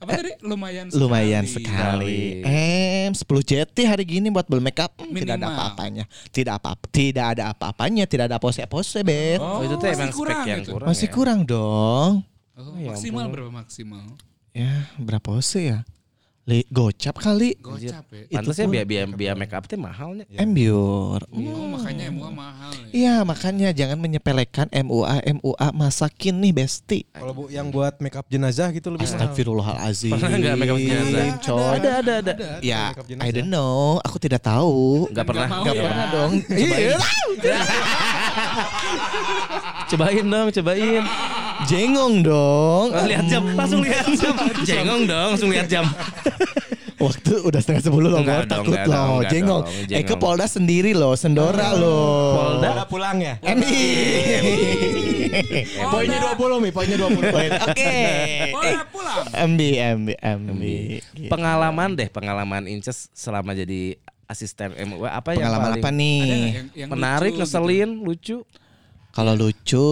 Apa 0.00 0.10
tadi? 0.16 0.32
Lumayan 0.40 0.88
sekali 0.88 1.00
Lumayan 1.04 1.44
sekali. 1.44 2.40
Em, 2.40 3.12
10 3.12 3.20
JT 3.20 3.76
hari 3.84 4.04
gini 4.08 4.32
buat 4.32 4.48
beli 4.48 4.64
make 4.64 4.80
up 4.80 4.96
hmm, 4.96 5.12
tidak 5.12 5.36
ada 5.36 5.46
Minimal. 5.46 5.60
apa-apanya. 5.60 6.04
Tidak 6.32 6.52
apa 6.56 6.70
tidak 6.88 7.26
ada 7.36 7.42
apa-apanya, 7.52 8.04
tidak 8.08 8.24
ada 8.32 8.38
pose-pose, 8.40 9.04
Bet. 9.04 9.38
Oh, 9.44 9.60
itu 9.60 9.76
tuh 9.76 9.86
masih 9.86 9.96
emang 9.96 10.10
spek 10.10 10.18
kurang 10.18 10.44
yang 10.48 10.60
gitu. 10.64 10.72
kurang. 10.72 10.88
Masih 10.88 11.08
ya? 11.08 11.12
kurang 11.14 11.40
dong. 11.44 12.10
Oh, 12.56 12.74
maksimal 12.80 13.24
berapa 13.28 13.50
maksimal? 13.52 14.04
Ya 14.54 14.86
berapa 14.96 15.28
ose 15.34 15.60
ya? 15.68 15.78
Le, 16.44 16.60
gocap 16.68 17.24
kali. 17.24 17.56
Gocap 17.56 18.04
ya. 18.12 18.36
Pantasnya 18.36 18.68
biaya 18.68 18.84
biaya 18.84 19.08
biaya 19.08 19.32
make 19.32 19.56
up 19.56 19.64
teh 19.64 19.80
mahalnya. 19.80 20.28
Embiur. 20.28 21.24
Oh, 21.32 21.72
makanya 21.72 22.12
MUA 22.12 22.30
mahal 22.36 22.68
ya. 22.68 22.84
Iya 22.92 23.24
makanya 23.24 23.72
jangan 23.72 23.96
menyepelekan 23.96 24.68
MUA 24.68 25.24
MUA 25.40 25.68
masakin 25.72 26.44
nih 26.44 26.52
besti. 26.52 27.08
Kalau 27.16 27.32
bu 27.32 27.48
yang 27.48 27.72
buat 27.72 27.96
make 27.96 28.12
up 28.12 28.28
jenazah 28.28 28.68
gitu 28.76 28.92
lebih 28.92 29.08
mahal. 29.08 29.24
Astagfirullahalazim. 29.24 30.12
Pernah 30.12 30.36
nggak 30.36 30.56
make 30.60 30.68
up 30.68 30.76
jenazah? 30.84 31.24
Coy. 31.40 31.80
Ada 31.80 31.90
ada 32.04 32.12
ada. 32.20 32.32
Ya, 32.60 32.92
make 32.92 33.00
up 33.00 33.08
jenazah. 33.08 33.24
I 33.24 33.32
don't 33.32 33.48
know. 33.48 33.96
Aku 34.04 34.20
tidak 34.20 34.44
tahu. 34.44 35.08
Nggak 35.16 35.24
pernah. 35.24 35.48
mau 35.48 35.64
Nggak 35.64 35.76
ya. 35.80 35.82
pernah 35.88 36.06
dong. 36.12 36.32
Cobain. 36.44 36.92
cobain 39.88 40.26
dong, 40.28 40.52
cobain. 40.52 41.04
Jengong 41.64 42.20
dong. 42.20 42.92
Oh, 42.92 43.04
lihat 43.08 43.24
jam, 43.32 43.48
langsung 43.56 43.80
lihat 43.80 44.12
jam. 44.12 44.36
Jengong 44.68 45.08
dong, 45.08 45.28
langsung 45.32 45.48
lihat 45.48 45.72
jam. 45.72 45.88
Waktu 46.94 47.32
udah 47.42 47.60
setengah 47.60 47.82
sepuluh 47.82 48.06
loh, 48.06 48.22
Enggak 48.22 48.46
dong, 48.46 48.64
takut 48.64 48.78
enggak 48.78 48.86
dong, 48.86 48.94
loh. 48.94 49.66
enggak 49.66 49.98
Eh 49.98 50.04
ke 50.06 50.14
Polda 50.14 50.46
sendiri 50.46 50.94
loh, 50.94 51.14
Sendora 51.18 51.74
loh. 51.74 52.38
Polda? 52.38 52.68
Udah 52.70 52.86
pulang 52.86 53.16
ya? 53.18 53.34
Emi. 53.42 53.74
Poinnya 55.92 56.18
20 56.38 56.62
Mi, 56.62 56.70
poinnya 56.70 56.96
20. 56.98 57.66
Oke. 57.66 57.94
Boleh 58.54 58.86
pulang. 58.94 59.24
MB, 59.50 59.60
MB, 59.98 60.08
MB. 60.22 60.62
Pengalaman 61.26 61.90
deh, 61.98 62.08
pengalaman 62.10 62.70
Inces 62.70 63.10
selama 63.10 63.50
jadi 63.58 63.98
asisten 64.24 64.72
MUA 64.72 65.10
apa 65.10 65.36
yang 65.36 65.50
Pengalaman 65.50 65.66
paling 65.68 65.82
apa 65.84 65.90
nih? 65.90 66.22
Yang, 66.24 66.68
yang 66.74 66.88
menarik, 66.90 67.32
lucu 67.34 67.36
gitu? 67.36 67.40
ngeselin, 67.42 67.90
lucu? 68.00 68.36
Kalau 69.14 69.34
lucu 69.34 69.86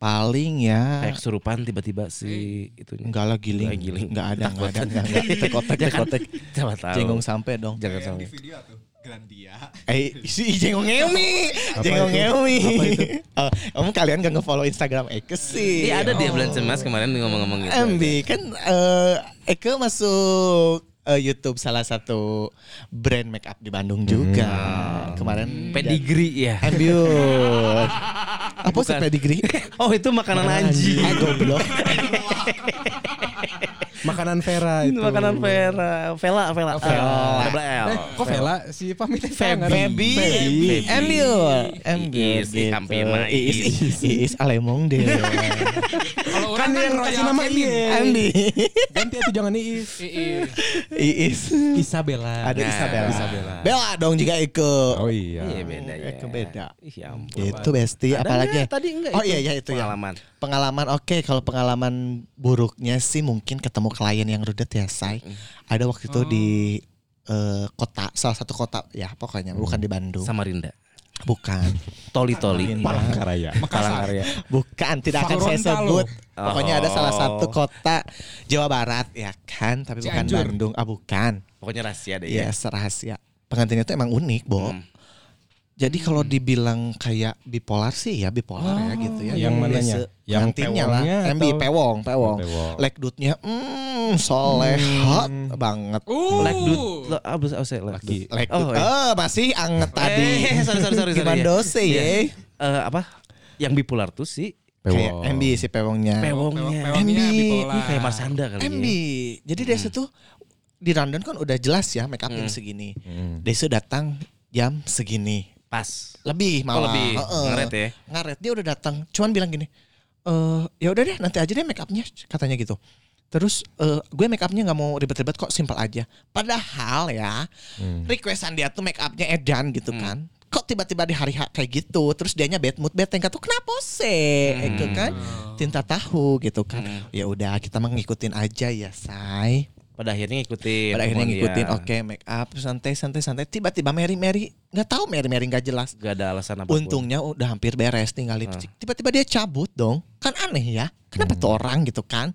paling 0.00 0.64
ya 0.64 1.04
Kayak 1.04 1.20
kesurupan 1.20 1.60
tiba-tiba 1.60 2.08
si 2.08 2.32
itunya. 2.74 3.04
enggak 3.04 3.24
lah 3.28 3.36
giling. 3.36 3.68
Enggak 3.68 3.84
giling. 3.84 4.06
Enggak 4.08 4.26
ada, 4.32 4.44
enggak 4.48 4.68
ada, 4.72 4.80
enggak 4.88 5.04
ada. 5.04 5.20
Tekotek, 5.44 5.78
tekotek. 5.78 6.22
Siapa 6.56 6.74
tahu. 6.74 6.96
Jengong 6.96 7.20
sampai 7.20 7.54
dong. 7.60 7.76
Jangan 7.76 8.00
sampai. 8.00 8.24
di 8.24 8.32
video 8.32 8.56
tuh 8.64 8.80
Grandia. 9.00 9.56
Eh, 9.84 10.12
si 10.24 10.56
Jengong 10.56 10.84
Emi. 10.84 11.52
Jengong 11.80 12.12
itu? 12.12 12.20
Emi. 12.32 12.56
Itu? 12.60 13.04
Oh, 13.32 13.48
kamu 13.80 13.90
kalian 13.92 14.18
gak 14.20 14.34
nge-follow 14.36 14.64
Instagram 14.64 15.08
Eke 15.08 15.36
sih. 15.36 15.88
Iya 15.88 16.04
ada 16.04 16.12
dia 16.16 16.28
bulan 16.28 16.52
cemas 16.52 16.80
kemarin 16.80 17.08
ngomong-ngomong 17.12 17.64
gitu. 17.64 17.72
MB 17.96 18.02
kan 18.24 18.40
eh, 18.56 19.14
Eke 19.48 19.76
masuk 19.76 20.84
eh, 21.16 21.20
YouTube 21.20 21.58
salah 21.58 21.82
satu 21.82 22.50
brand 22.90 23.26
make 23.26 23.46
up 23.50 23.58
di 23.58 23.70
Bandung 23.72 24.06
juga. 24.06 24.46
Kemarin 25.18 25.74
Pedigree 25.74 26.46
ya. 26.46 26.56
Ambiur. 26.62 27.86
Apa 28.68 28.78
sih 28.84 28.96
pedigree? 29.00 29.40
Oh 29.80 29.88
itu 29.96 30.12
makanan 30.12 30.44
anjing. 30.44 31.00
Ah, 31.00 31.14
goblok. 31.16 31.64
Makanan 34.08 34.40
Vera 34.40 34.88
itu. 34.88 34.96
Makanan 34.96 35.36
Vera, 35.36 36.16
Vela, 36.16 36.44
Vela. 36.56 36.72
Vela. 36.80 37.44
Double 37.44 37.60
L. 37.60 37.86
Eh, 37.92 37.98
kok 38.16 38.24
Vela 38.24 38.54
si 38.72 38.96
pamit 38.96 39.20
Feby. 39.20 39.68
Feby. 39.68 40.10
Feby. 40.16 40.76
Ambiur. 40.88 41.64
Ambiur. 41.84 42.40
Iis, 42.40 42.48
Iis, 42.50 42.72
Kampina, 42.72 43.28
Iis. 43.28 43.56
Iis. 43.60 43.98
Iis 44.00 44.32
Alemong 44.40 44.88
deh. 44.88 45.04
Kalau 46.32 46.56
Kan 46.56 46.72
orang 46.72 46.80
yang 46.80 46.94
kan 46.96 47.04
kasih 47.04 47.20
Royal 47.20 47.28
nama. 47.28 47.42
Iis. 47.44 47.92
Andi. 47.92 48.26
Ganti 48.88 49.16
itu 49.20 49.30
jangan 49.30 49.52
Iis. 49.52 49.90
Ii. 50.08 50.48
Iis. 50.96 51.40
Isabella. 51.76 52.48
Ada 52.48 52.58
Nah, 52.60 52.72
Isabella. 52.72 53.08
Isabella. 53.12 53.54
Bella 53.60 53.90
dong 53.96 54.14
juga 54.16 54.34
Eke. 54.40 54.74
Oh 54.96 55.12
iya. 55.12 55.44
Iya 55.44 55.62
beda 55.62 55.92
ya. 55.92 56.08
Eke 56.10 56.24
beda. 56.24 56.64
Ih 56.80 56.94
ya 56.96 57.12
ampun. 57.12 57.36
Gitu 57.36 57.68
besti 57.68 58.08
apalagi 58.16 58.64
nggak? 58.64 58.68
Tadi 58.72 58.88
enggak 58.96 59.12
Oh 59.12 59.20
itu 59.20 59.28
iya 59.28 59.38
iya 59.40 59.52
itu 59.56 59.70
ya. 59.72 59.84
pengalaman. 59.84 60.14
Pengalaman 60.40 60.86
oke 60.96 61.16
kalau 61.20 61.44
pengalaman 61.44 61.94
buruknya 62.32 62.96
sih 62.96 63.20
mungkin 63.30 63.62
ketemu 63.62 63.88
klien 63.94 64.26
yang 64.26 64.42
rudet 64.42 64.66
ya 64.66 64.90
say. 64.90 65.22
Ada 65.70 65.86
waktu 65.86 66.10
itu 66.10 66.20
di 66.26 66.46
eh, 67.26 67.66
kota 67.78 68.10
salah 68.12 68.34
satu 68.34 68.52
kota 68.52 68.82
ya 68.90 69.14
pokoknya 69.14 69.54
bukan 69.54 69.78
di 69.78 69.86
Bandung. 69.86 70.26
Samarinda. 70.26 70.74
Bukan. 71.20 71.76
Toli-toli. 72.16 72.80
Palangkaraya. 72.80 73.52
Palangkaraya. 73.68 74.24
Bukan 74.48 74.94
tidak 75.04 75.28
akan 75.28 75.38
saya 75.38 75.58
sebut. 75.60 76.06
Pokoknya 76.32 76.80
ada 76.80 76.88
salah 76.88 77.12
Oh. 77.12 77.20
satu 77.20 77.46
kota 77.52 78.00
Jawa 78.48 78.66
Barat 78.72 79.12
ya 79.12 79.28
kan, 79.44 79.84
tapi 79.84 80.00
bukan 80.00 80.24
Cianjur. 80.24 80.48
Bandung. 80.48 80.72
Ah 80.74 80.88
bukan. 80.88 81.44
Pokoknya 81.60 81.92
rahasia 81.92 82.16
deh 82.16 82.32
ya. 82.32 82.48
Yes, 82.48 82.64
rahasia. 82.64 83.20
Pengantinnya 83.52 83.84
itu 83.84 83.92
emang 83.92 84.08
unik, 84.08 84.42
Bo. 84.48 84.72
Hmm. 84.72 84.80
Jadi 85.80 85.96
kalau 85.96 86.20
dibilang 86.20 86.92
kayak 86.92 87.40
bipolar 87.40 87.88
sih 87.90 88.20
ya 88.20 88.28
bipolar 88.28 88.76
ya 88.76 88.94
gitu 89.00 89.20
ya. 89.24 89.32
Yang 89.40 89.54
mananya? 89.56 89.96
Yang 90.28 90.46
lah. 90.84 91.02
MB 91.32 91.44
pewong, 91.56 91.96
pewong. 92.04 92.36
Oh, 92.36 92.36
pewong. 92.36 92.74
Lekdutnya 92.76 93.32
mm, 93.40 94.20
solehat 94.20 95.32
banget. 95.56 96.02
Uh. 96.04 96.44
Lekdut, 96.44 97.16
apa 97.16 97.44
sih 97.64 97.80
laki? 97.80 98.18
Lekdut. 98.28 98.60
Oh, 98.60 98.76
iya. 98.76 98.84
eh, 98.84 99.10
masih 99.16 99.46
anget 99.56 99.90
tadi. 99.90 100.28
Eh, 100.50 100.60
sorry 100.60 100.80
sorry 100.84 100.96
sorry. 100.96 101.12
Gimana 101.16 101.40
ya. 101.40 101.44
dosa 101.48 101.80
Iya. 101.80 101.96
ya? 101.96 102.20
Eh, 102.60 102.80
apa? 102.84 103.00
Yang 103.56 103.72
bipolar 103.80 104.12
tuh 104.12 104.28
sih 104.28 104.52
Kayak 104.80 105.12
MB 105.32 105.42
si 105.56 105.68
pewongnya. 105.68 106.20
pewongnya. 106.20 106.92
MB. 106.92 107.20
kayak 107.82 108.00
Marsanda 108.00 108.44
kali 108.48 108.60
MB. 108.62 108.84
ya. 108.84 109.48
Jadi 109.48 109.62
Desa 109.64 109.88
tuh 109.88 110.08
di 110.76 110.92
London 110.92 111.20
kan 111.20 111.36
udah 111.36 111.56
jelas 111.56 111.88
ya 111.90 112.04
make 112.04 112.20
upnya 112.20 112.44
Hmm. 112.44 112.52
segini. 112.52 112.92
Hmm. 112.96 113.40
Desa 113.40 113.64
datang 113.64 114.16
jam 114.48 114.80
segini. 114.84 115.59
Pas. 115.70 116.18
Lebih 116.26 116.66
Oh, 116.66 116.74
malah. 116.74 116.90
lebih. 116.90 117.10
Heeh. 117.14 117.44
Ngaret 117.46 117.70
ya. 117.70 117.88
Ngaret 118.10 118.38
dia 118.42 118.50
udah 118.50 118.64
datang. 118.66 118.94
Cuman 119.14 119.30
bilang 119.30 119.48
gini. 119.48 119.70
Eh 120.20 120.62
ya 120.82 120.90
udah 120.90 121.02
deh 121.06 121.16
nanti 121.16 121.38
aja 121.38 121.48
deh 121.48 121.62
make 121.62 121.78
upnya 121.78 122.02
katanya 122.26 122.58
gitu. 122.58 122.74
Terus 123.30 123.62
eh, 123.78 124.02
gue 124.10 124.26
make 124.26 124.42
upnya 124.42 124.66
nggak 124.66 124.74
mau 124.76 124.98
ribet-ribet 124.98 125.38
kok 125.38 125.54
simpel 125.54 125.78
aja. 125.78 126.02
Padahal 126.34 127.14
ya 127.14 127.46
Hmm. 127.78 128.02
requestan 128.04 128.58
dia 128.58 128.66
tuh 128.66 128.82
make 128.82 128.98
upnya 128.98 129.30
edan 129.30 129.70
gitu 129.70 129.94
Hmm. 129.94 130.02
kan. 130.02 130.18
Kok 130.50 130.66
tiba-tiba 130.66 131.06
di 131.06 131.14
hari 131.14 131.38
H 131.38 131.46
kayak 131.54 131.70
gitu. 131.70 132.10
Terus 132.18 132.34
dianya 132.34 132.58
bad 132.58 132.74
mood 132.82 132.90
bad 132.90 133.06
tuh 133.06 133.38
kenapa 133.38 133.70
sih? 133.78 134.50
Hmm. 134.50 134.66
Itu 134.74 134.84
kan 134.90 135.10
tinta 135.54 135.86
tahu 135.86 136.42
gitu 136.42 136.66
kan. 136.66 136.82
Hmm. 136.82 137.06
Ya 137.14 137.30
udah 137.30 137.62
kita 137.62 137.78
mah 137.78 137.94
ngikutin 137.94 138.34
aja 138.34 138.74
ya, 138.74 138.90
say. 138.90 139.70
Pada 139.94 140.18
akhirnya 140.18 140.42
ngikutin. 140.42 140.98
Pada 140.98 141.04
akhirnya 141.06 141.26
ngikutin 141.30 141.66
oke 141.70 141.96
make 142.02 142.26
up 142.26 142.50
santai 142.58 142.98
santai 142.98 143.22
santai 143.22 143.46
tiba-tiba 143.46 143.94
Mary 143.94 144.18
Mary 144.18 144.50
nggak 144.70 144.86
tahu 144.86 145.04
Mary 145.10 145.26
nggak 145.26 145.66
jelas. 145.66 145.98
Gak 145.98 146.14
ada 146.14 146.34
alasan 146.34 146.62
apa 146.62 146.70
pun. 146.70 146.78
Untungnya 146.78 147.18
udah 147.18 147.50
hampir 147.50 147.74
beres 147.74 148.14
tinggal 148.14 148.38
lipstick. 148.38 148.70
Tiba-tiba 148.78 149.10
dia 149.10 149.24
cabut 149.26 149.70
dong. 149.74 150.02
Kan 150.22 150.34
aneh 150.46 150.62
ya. 150.62 150.86
Kenapa 151.10 151.34
tuh 151.34 151.58
orang 151.58 151.82
gitu 151.82 152.06
kan? 152.06 152.30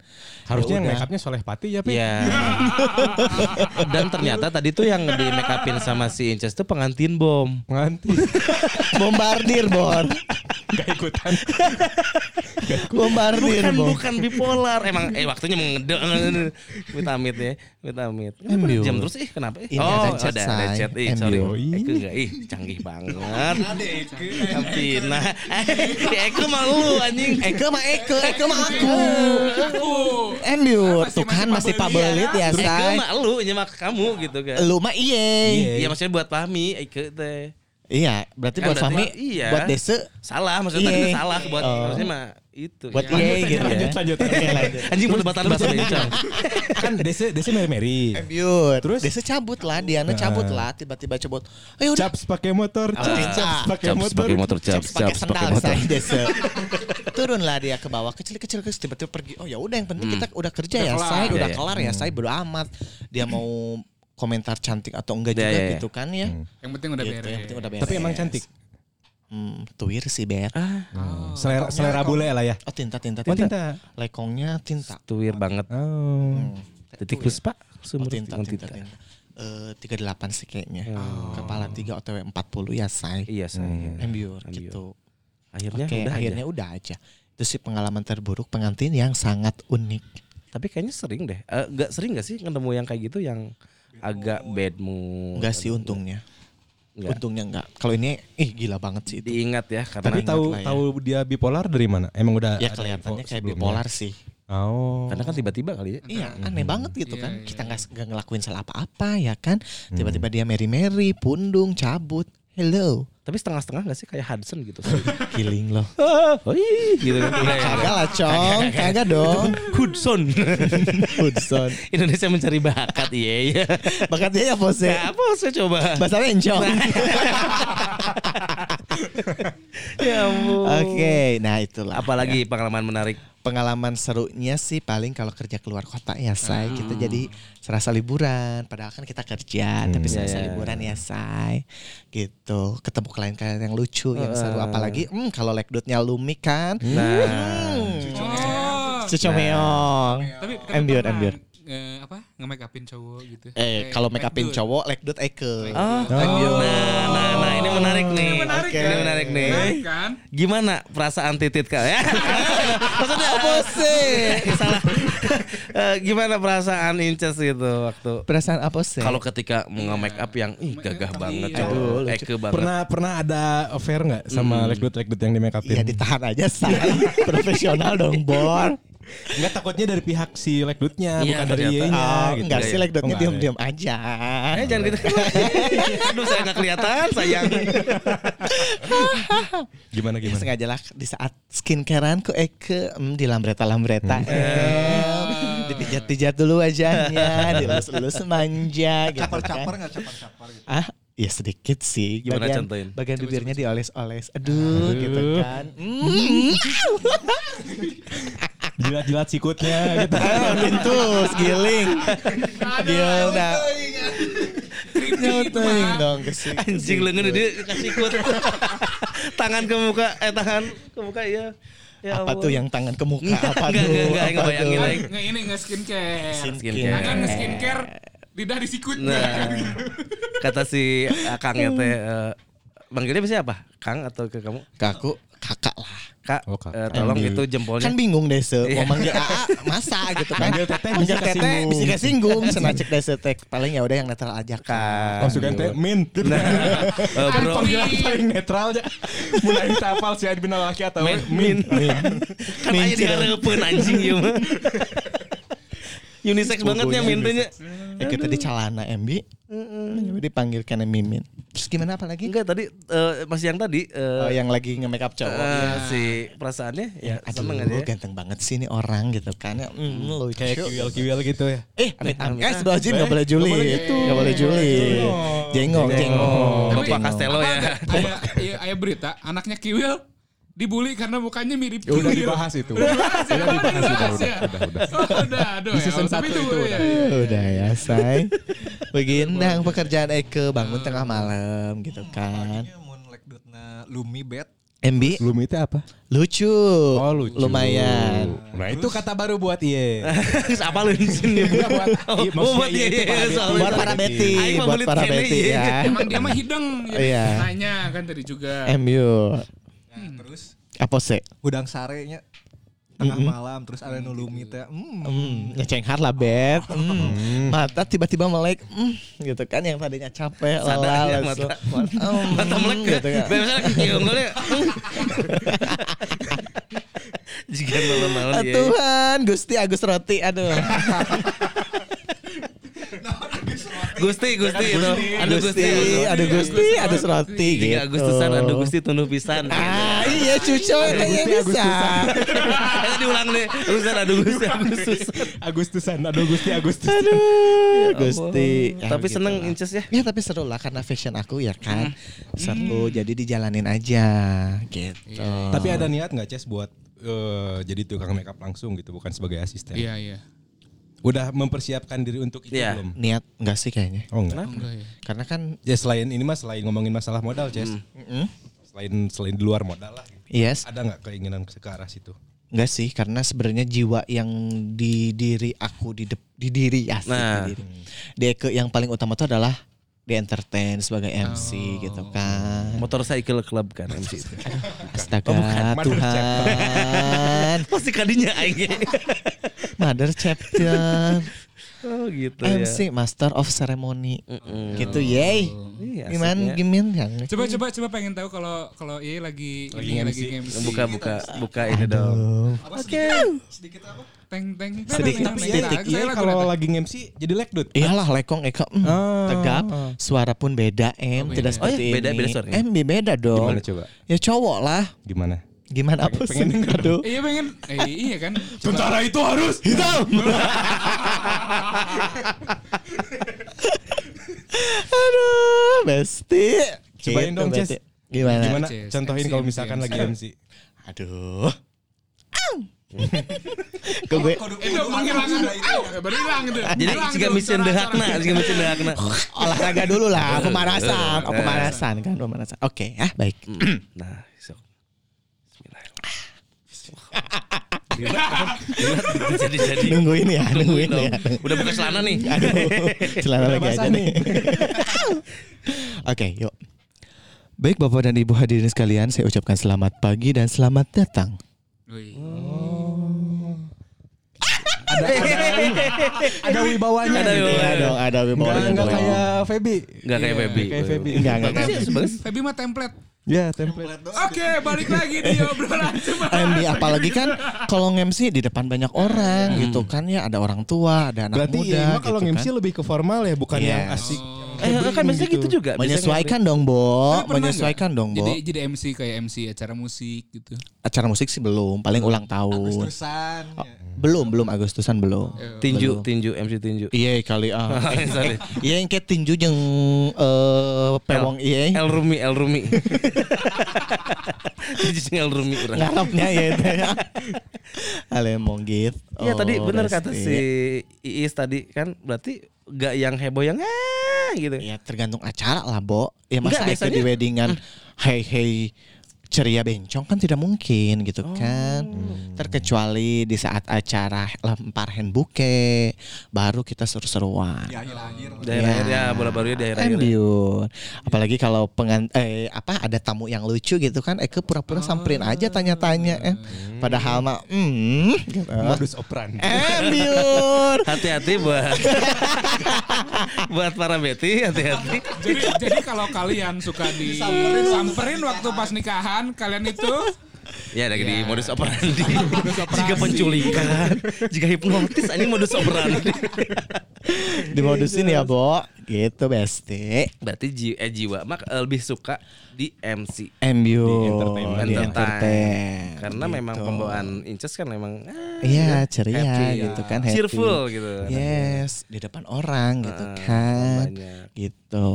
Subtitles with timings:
[0.51, 1.96] Harusnya yang Ya make upnya soleh pati ya, Pi.
[1.96, 2.27] Iya.
[3.96, 7.56] Dan ternyata tadi tuh yang di make upin sama si Inces tuh pengantin bom.
[7.72, 8.12] Nganti.
[9.00, 10.12] Bombardir, Bor.
[10.75, 11.34] Gak ikutan.
[12.92, 13.88] Bombardir, Bukan Bor.
[13.96, 14.84] bukan bipolar.
[14.84, 16.51] Emang eh waktunya mengedek.
[17.15, 17.56] Amit ya,
[17.94, 18.34] amit.
[18.42, 18.82] Embiu.
[18.82, 19.62] Jam terus ih kenapa?
[19.62, 19.77] Ih?
[19.77, 20.92] Ini ada chat, ada, ada chat.
[20.98, 21.38] Ih, sorry.
[21.38, 21.77] Embiu.
[21.77, 23.13] Eke enggak ih canggih banget.
[24.50, 25.20] Kampina.
[25.46, 27.38] Eh, Eke malu anjing.
[27.46, 28.98] Eke mah Eke, Eke mah aku.
[30.42, 32.98] Embiur, tuh kan masih pabelit ya, Eke say.
[32.98, 34.58] malu nyemak kamu gitu kan.
[34.65, 35.77] Lu mah iye.
[35.84, 37.54] Iya maksudnya buat Fahmi Eke teh.
[37.86, 39.48] Iya, berarti Kan buat berarti- Fahmi, iya.
[39.54, 40.89] buat Dese, Salah maksudnya Iya.
[40.92, 41.77] tadi tuh salah buat Oh.
[41.86, 42.88] maksudnya mah itu.
[42.89, 43.13] buat ya.
[43.13, 43.62] iye gitu ya.
[43.62, 44.18] lanjut, lanjut.
[44.18, 44.82] Oke, lanjut.
[44.89, 46.01] Anjing perdebatan bahasa Indonesia.
[46.75, 48.00] kan Desi Mary Mary.
[48.15, 49.00] Embiur, Terus?
[49.00, 51.46] Dese cabut lah, Diana cabut lah, tiba-tiba cabut.
[51.77, 53.06] Ayo udah, Caps pakai motor, Ah.
[53.06, 54.25] caps, caps pakai Caps motor.
[54.25, 55.62] pakai motor, caps, Caps pakai caps motor.
[55.62, 56.20] saya desa.
[57.15, 59.34] Turunlah dia ke bawah kecil-kecil kecil tiba-tiba pergi.
[59.38, 61.56] Oh ya udah yang penting kita udah kerja ya, saya udah Iya, iya.
[61.56, 62.68] kelar ya, saya bodo amat.
[63.08, 63.77] Dia mau
[64.15, 65.72] komentar cantik atau enggak Iya, juga iya, iya.
[65.75, 66.27] gitu kan ya.
[66.27, 66.43] Hmm.
[66.60, 67.27] Yang penting udah Gitu, beres.
[67.27, 67.84] yang penting udah beres.
[67.84, 68.43] Tapi emang cantik.
[69.25, 70.53] Hmm, tuir sih ber.
[70.53, 71.34] Hmm.
[71.34, 72.55] Selera selera bule lah ya.
[72.62, 73.45] Oh tinta tinta Oh, tinta.
[73.45, 73.63] tinta.
[73.93, 74.95] Lekongnya tinta.
[75.01, 75.65] Tuir banget.
[75.67, 76.55] Oh.
[76.95, 78.95] Titik puspa Oh, sumur tinta tinta tinta.
[79.36, 80.00] Eh, 38
[80.31, 80.95] sih kayaknya.
[81.34, 83.25] Kepala 3 OTW 40 ya say.
[83.25, 83.67] Iya saya.
[84.00, 84.41] Embiur Embiur.
[84.48, 84.86] gitu.
[85.51, 86.51] Akhirnya Oke, udah akhirnya aja.
[86.51, 86.95] udah aja.
[87.36, 90.05] Itu sih pengalaman terburuk pengantin yang sangat unik.
[90.50, 91.39] Tapi kayaknya sering deh.
[91.41, 93.51] Eh, Enggak sering gak sih ketemu yang kayak gitu yang
[93.99, 95.39] agak bad mood.
[95.39, 96.19] Enggak sih untungnya.
[96.91, 97.11] Enggak.
[97.11, 97.65] Untungnya enggak.
[97.75, 99.27] Kalau ini ih gila banget sih itu.
[99.27, 100.63] Diingat ya karena Tapi tahu ya.
[100.63, 102.07] tahu dia bipolar dari mana?
[102.11, 103.59] Emang udah Ya kelihatannya kayak sebelumnya?
[103.59, 104.13] bipolar sih.
[104.45, 105.09] Oh.
[105.09, 106.01] karena kan tiba-tiba kali ya.
[106.05, 107.31] Iya, aneh banget gitu Iya, kan.
[107.33, 109.57] iya, Kita nggak nggak ngelakuin salah apa-apa ya kan.
[109.89, 112.29] Tiba-tiba dia meri-meri, pundung, cabut.
[112.53, 113.09] Hello.
[113.25, 114.86] Tapi setengah-setengah gak sih kayak Hudson gitu.
[115.34, 115.82] Killing loh.
[116.46, 117.34] oh ih, gitu kan.
[117.41, 117.58] Ya?
[117.58, 118.62] Kagak lah, Cong.
[118.70, 119.50] Kagak dong.
[119.74, 120.29] Hudson.
[121.20, 121.74] Hudson.
[121.89, 123.65] Indonesia mencari bakat iya iya.
[124.13, 124.94] Bakat dia ya pose.
[124.94, 125.98] Nah, apa saya coba?
[125.98, 126.62] Bahasa encong.
[130.05, 130.65] ya ampun.
[130.70, 131.98] Oke, nah itulah.
[131.98, 133.17] Apalagi pengalaman menarik.
[133.45, 137.29] Pengalaman serunya sih paling kalau kerja keluar kota ya say kita jadi
[137.61, 140.45] serasa liburan padahal kan kita kerja tapi serasa Iya, iya.
[140.49, 141.69] liburan ya say
[142.09, 142.79] gitu.
[142.81, 144.57] Ketemu klien-klien yang lucu yang seru.
[144.57, 146.79] Apalagi hmm, kalau lekdutnya Lumi kan.
[146.79, 147.27] Nah,
[147.75, 150.17] hmm, cucu meong.
[150.41, 151.35] Tapi tapi Ambiar, pernah ambiar.
[151.65, 153.48] Nge- apa nge-make upin cowok gitu.
[153.53, 156.29] eh kalau make upin make cowok lekdut Eke Oh, nah,
[157.10, 158.31] nah, nah, ini menarik nih.
[158.39, 158.86] menarik Oke, kan?
[158.86, 159.50] Ini menarik nih.
[159.50, 160.10] Menarik kan?
[160.29, 161.84] Gimana perasaan titit kak?
[161.84, 162.00] Ya.
[163.00, 164.05] maksudnya apa sih
[164.53, 164.81] Salah.
[165.75, 170.72] Eh, Gimana perasaan Inces itu waktu perasaan apa sih kalau ketika nge-make up yang ih
[170.74, 171.65] gagah banget, Iya.
[171.65, 172.53] aduh, Eke banget.
[172.55, 175.75] Pernah pernah ada affair nggak sama lekdut lekdut yang di make upin?
[175.75, 176.45] ya ditahan aja
[177.27, 178.77] profesional dong bor
[179.31, 182.43] Enggak takutnya dari pihak si lekdutnya, Iya, bukan dari ienya Oh, gitu.
[182.45, 183.21] enggak lekdutnya Oh, enggak ada.
[183.21, 183.95] diam-diam aja
[184.55, 184.97] Eh jangan gitu.
[186.09, 187.45] Aduh saya nggak kelihatan sayang.
[189.91, 190.39] Gimana Ya, gimana?
[190.39, 195.27] sengaja lah di saat skincarean ku Eke mm, di lambreta lambreta em,
[195.67, 200.65] dipijat-pijat dulu wajahnya dilus-lus manja gitu Capar-capar kan nggak capar-capar gitu.
[200.67, 200.85] ah
[201.15, 202.88] ya sedikit sih Gimana bagian, contohin?
[202.91, 206.51] bagian bibirnya dioles-oles aduh gitu kan Mm.
[208.75, 210.17] Jilat-jilat sikutnya gitu.
[210.25, 211.89] ah mintus giling
[212.84, 213.32] gila
[215.15, 216.60] nyotoing dong ke situ.
[216.60, 218.12] Anjing lengan dia kasih ikut.
[219.39, 221.45] tangan ke muka, eh tangan ke muka ya.
[222.06, 222.43] Ya apa ampun.
[222.45, 224.99] tuh yang tangan ke muka apa Enggak, tuh enggak, enggak, enggak bayangin lagi.
[225.10, 226.34] Nge ini nge skincare.
[226.38, 227.13] Skincare.
[227.17, 227.82] Nge skincare
[228.36, 228.97] lidah di sikut.
[228.99, 229.47] Nah,
[230.43, 232.32] kata si Akangnya teh eh,
[232.93, 233.56] manggilnya biasanya apa?
[233.82, 234.62] Kang atau ke kamu?
[234.78, 236.74] kaku kakak lah Kak, Oh, Kak.
[236.74, 237.30] eh, tolong Ambil.
[237.30, 237.86] itu jempolnya.
[237.86, 238.82] kan bingung deh se Iya.
[238.82, 243.02] mau manggil AA masa gitu kan Manggil teteh manggil bisa teteh bisa kesinggung senacek deh
[243.15, 246.10] teh paling ya udah yang netral aja kan Oh, sugan teh min.
[246.10, 246.26] Eh,
[247.30, 248.82] bro, Panggilan paling netral aja.
[249.39, 251.21] Mulai tapal si Admin laki atau Min.
[251.30, 251.62] min.
[252.65, 254.34] kan aja dihareupeun anjing ieu mah.
[256.26, 257.45] Unisex banget ya mintanya.
[257.95, 261.21] eh kita di celana MB Jadi dipanggil karena mimin
[261.55, 265.05] terus gimana apa lagi Enggak tadi eh, masih yang tadi eh, oh, yang lagi nge-make
[265.05, 266.01] up cowok eh, si
[266.36, 267.75] perasaannya ya, Aduh, seneng aja.
[267.77, 267.84] ya.
[267.86, 269.69] ganteng banget sih ini orang gitu kan ya.
[269.71, 270.36] Mm, lucu.
[270.36, 271.60] Kayak kiwil-kiwil gitu ya.
[271.79, 272.41] Eh, amit amit.
[272.41, 272.43] amit.
[272.43, 273.81] Eh, sebelah Jim nggak boleh julid.
[273.88, 275.08] Nggak boleh julid.
[275.55, 276.69] Jengong, jengong.
[276.75, 276.99] Bapak.
[277.05, 277.58] Castello ya.
[277.86, 280.14] Ada iya, ada berita anaknya Kiwil
[280.56, 282.24] dibully karena mukanya mirip Ya udah Kiwil.
[282.24, 282.74] dibahas itu.
[282.74, 283.36] Udah dibahas ya?
[283.36, 284.38] Udah dibahas, udah, dibahas udah, ya?
[284.39, 284.82] udah, udah.
[284.88, 285.74] Oh, udah, aduh.
[285.76, 286.80] Di ya, season tapi satu itu iya, udah.
[286.80, 287.06] iya.
[287.28, 288.20] Udah ya, say.
[288.89, 292.63] Begindang pekerjaan Eke bangun tengah malam gitu kan.
[292.82, 294.48] Mun lekdutna Lumi bet.
[294.86, 295.82] MB Belum itu apa?
[296.13, 296.46] lucu.
[297.02, 297.34] Oh, lucu.
[297.41, 298.38] Lumayan.
[298.54, 300.06] Nah, itu kata baru buat iye.
[300.70, 301.41] Apa lu di sini?
[301.41, 301.89] Buat
[302.22, 303.62] iya, buat iya, iya, itu iya, soalnya.
[303.65, 305.58] Buat para Betty, mah buat para Betty iya.
[305.58, 305.76] ya.
[305.89, 307.26] Emang dia mah hidung jadi Iya.
[307.50, 308.70] nanya kan tadi juga.
[308.78, 309.41] MU.
[309.95, 311.23] Nah, terus Apa sih?
[311.39, 312.19] udang sarenya
[312.95, 314.63] tengah malam terus ada nu Lumi teh.
[314.67, 315.03] Hmm.
[315.03, 316.63] Hmm, ngecenghar lah bet.
[316.71, 317.51] Hmm.
[317.51, 321.47] Mata tiba-tiba melek, hmm, gitu kan yang tadinya capek, lelah, ya, mata.
[321.75, 323.27] Hmm, Mata melek gitu kan.
[323.27, 324.29] Biasanya kiunggulnya.
[327.45, 328.53] Jika Ah, ya.
[328.58, 330.49] Tuhan, Gusti Agus Roti, aduh.
[333.95, 334.91] Gusti, Gusti itu.
[335.23, 335.69] Aduh Gusti,
[336.03, 337.79] aduh Gusti, aduh Roti gitu.
[337.79, 339.47] Agustusan, aduh Gusti tunduh pisan.
[339.49, 341.67] Ah, iya cucu kayaknya bisa.
[342.84, 343.47] Ayo diulang deh.
[343.47, 345.27] Agustusan, aduh Gusti, Agustusan.
[345.39, 346.89] Agustusan, aduh Gusti Agustus.
[346.91, 348.75] Aduh, Gusti.
[348.75, 349.36] Ya, Tapi gitu seneng.
[349.47, 349.84] Inces ya.
[349.88, 351.95] Ya tapi seru lah karena fashion aku ya kan.
[352.36, 354.05] Seru, jadi dijalanin aja
[354.67, 355.23] gitu.
[355.55, 356.67] Tapi ada niat nggak Ces buat
[356.99, 359.77] eh, jadi tukang makeup langsung gitu, bukan sebagai asisten?
[359.77, 360.17] Iya, iya.
[361.01, 362.75] Udah mempersiapkan diri untuk itu Iya.
[362.75, 362.89] belum?
[362.95, 364.08] niat enggak sih kayaknya.
[364.10, 364.45] Oh enggak.
[364.45, 364.86] Enggak ya.
[365.01, 367.69] Karena kan Ya selain ini mas selain ngomongin masalah modal, Ces.
[367.69, 368.25] mm,
[368.65, 370.03] Selain selain di luar modal lah.
[370.03, 370.21] Gitu.
[370.36, 372.12] yes, Ada nggak keinginan ke arah situ?
[372.45, 374.29] enggak sih karena sebenarnya jiwa yang
[374.71, 377.43] di diri aku di dep- di diri ya Nah.
[377.43, 377.63] di diri.
[378.15, 379.51] Dia ke yang paling utama itu adalah
[380.06, 381.50] di entertain sebagai MC
[381.82, 382.78] gitu kan.
[382.78, 384.34] Motorcycle Club kan MC itu.
[384.94, 386.38] Astaga Mother Tuhan.
[387.74, 388.70] Pasti kadinya aing.
[389.76, 391.20] Mother chapter.
[391.82, 392.62] Oh gitu ya.
[392.62, 394.22] MC Master of Ceremony.
[394.26, 394.74] Mm-mm.
[394.74, 395.50] Gitu yey.
[395.78, 396.56] Iya, Gimana asiknya.
[396.56, 400.10] gimana yang Coba coba coba pengen tahu kalau kalau iya lagi Lagi ini MC.
[400.10, 400.56] lagi MC.
[400.65, 402.18] Buka buka buka ini dong.
[402.72, 402.94] Oke.
[403.10, 403.38] Teng.
[403.50, 403.82] Sedikit,
[404.25, 405.23] teng, teng, sedikit.
[405.27, 405.38] teng.
[405.38, 407.67] Saya Iya kalau lagi nge-MC jadi lekdut.
[407.71, 409.27] Iyalah lekong Eka mm, Ah.
[409.27, 409.63] tegap
[409.97, 412.53] suara pun beda em Oh, tidak seperti Oh, iya, beda- ini beda suaranya?
[412.55, 413.83] em beda dong Gimana coba?
[414.03, 415.35] ya cowok lah Gimana?
[415.65, 417.45] gimana apa sih aduh Iya pengen.
[417.65, 418.33] Eh, iya kan.
[418.55, 420.05] Tentara itu harus hitam
[424.88, 426.47] aduh besti
[426.97, 427.59] Cobain Gitu, dong, Ces.
[427.67, 427.77] Besti.
[428.07, 428.67] gimana Gimana?
[428.88, 429.83] Contohin MC, kalau misalkan MC.
[429.83, 430.23] lagi MC.
[430.85, 431.51] aduh
[434.05, 435.39] Kok gue Itu menghilangkan.
[435.45, 436.60] Au, baru hilang itu.
[436.60, 438.93] Jadi jika suara- dehakna, jika misian dehakna.
[439.41, 443.38] olahraga dulu lah pemanasan oh, pemanasan kan pemanasan oke ya baik
[443.95, 444.60] Nah, sok.
[445.55, 445.84] Bismillah.
[449.39, 449.86] Jadi jadi.
[449.95, 452.17] nungguin ya nungguin ya Udah buka celana nih.
[452.36, 452.51] Aduh,
[453.23, 454.08] celana lagi aja nih.
[456.05, 456.51] Oke, yuk.
[457.55, 461.39] Baik Bapak dan Ibu hadirin sekalian, saya ucapkan selamat pagi dan selamat datang.
[461.88, 462.19] Wih.
[466.41, 467.19] Ada wibawanya.
[467.19, 467.45] Ada gitu.
[467.45, 467.75] wibawanya.
[467.77, 468.95] Dong, ada wibawa Enggak, dan enggak wibawa.
[468.95, 469.75] kayak Feby.
[470.01, 470.63] Enggak kayak Iya, baby.
[470.65, 471.12] kayak Feby.
[471.15, 472.12] Enggak, ya, bagus.
[472.19, 472.95] Tapi mah template.
[473.25, 473.89] Ya, template.
[474.05, 476.25] Oke, balik lagi di obrolan cuma.
[476.29, 477.29] MD apalagi kan
[477.65, 481.58] kalau nge-MC di depan banyak orang gitu kan ya ada orang tua, ada anak Berarti
[481.58, 482.53] muda ya, emang kalau gitu nge-MC kan.
[482.53, 483.69] lebih ke formal ya, bukan Iya.
[483.71, 484.21] yang asik.
[484.55, 485.71] Eh, kan biasanya gitu juga.
[485.73, 487.19] biasanya Menyesuaikan dong, Bo.
[487.19, 488.17] Pernah Menyesuaikan nggak dong, Bo.
[488.21, 490.53] Jadi jadi MC kayak MC acara musik gitu.
[490.79, 492.55] Acara musik sih belum, paling ulang tahun.
[492.55, 493.43] Agustusan.
[493.58, 495.34] Oh, belum, belum Agustusan belum.
[495.58, 496.88] Tinju, tinju, MC tinju.
[496.89, 497.79] Iya kali ah.
[498.65, 499.55] Iya yang kayak tinju yang
[500.12, 501.71] eh pewong iya.
[501.73, 502.62] El Rumi, El Rumi.
[504.75, 505.77] Tinju sing El Rumi urang.
[505.77, 506.89] ngarapnya ya itu ya.
[508.10, 508.95] Ale monggit.
[509.17, 509.95] Iya tadi Oh, benar Resti.
[509.95, 510.38] kata si
[511.01, 514.58] Iis tadi kan berarti gak yang heboh yang eh gitu.
[514.58, 516.12] Ya tergantung acara lah, Bo.
[516.27, 517.51] Ya masa Enggak, itu di biasanya- weddingan
[517.95, 518.51] hey hey
[519.36, 521.84] ceria bencong kan tidak mungkin gitu kan.
[522.39, 525.91] Terkecuali di saat acara lempar hand bouquet
[526.32, 527.67] baru kita seru-seruan.
[527.67, 528.30] Di akhir-akhir.
[528.39, 530.00] Di akhir-akhir ya bola baru di akhir-akhir.
[530.00, 530.65] Ambiun.
[531.04, 535.52] Apalagi kalau pengan eh apa ada tamu yang lucu gitu kan Eke pura-pura samperin aja
[535.52, 536.36] tanya-tanya eh.
[536.80, 538.48] Padahal mah hmm gitu.
[538.48, 539.43] Modus operandi.
[539.43, 540.80] Ambiun.
[540.89, 541.76] Hati-hati buat
[543.56, 545.02] buat para Betty, hati-hati.
[545.24, 549.89] Jadi jadi kalau kalian suka di samperin waktu pas nikahan, kalian itu
[550.77, 551.25] Ya ada di Ya.
[551.25, 552.05] modus operandi.
[552.35, 552.77] Modus operandi.
[552.77, 553.65] Jika penculikan,
[554.29, 556.11] jika hipnotis ini modus operandi.
[557.55, 558.61] Dimodusin ya, Bo.
[558.86, 560.06] Gitu, Besti.
[560.17, 562.21] Berarti ji eh, jiwa mak eh, lebih suka
[562.52, 563.34] di MC.
[563.39, 563.89] Ambiun.
[563.89, 564.62] Di entertainment.
[564.62, 564.86] Di Entertain.
[564.86, 565.84] entertain.
[565.98, 566.65] Karena memang Gitu.
[566.65, 569.50] pembawaan Inces kan memang ah, Iya, ceria happy.
[569.63, 570.13] gitu kan, happy.
[570.13, 570.91] Cheerful gitu.
[571.10, 573.89] Yes, di depan orang gitu Ah, kan.
[573.89, 574.26] banyak.
[574.32, 574.89] Gitu.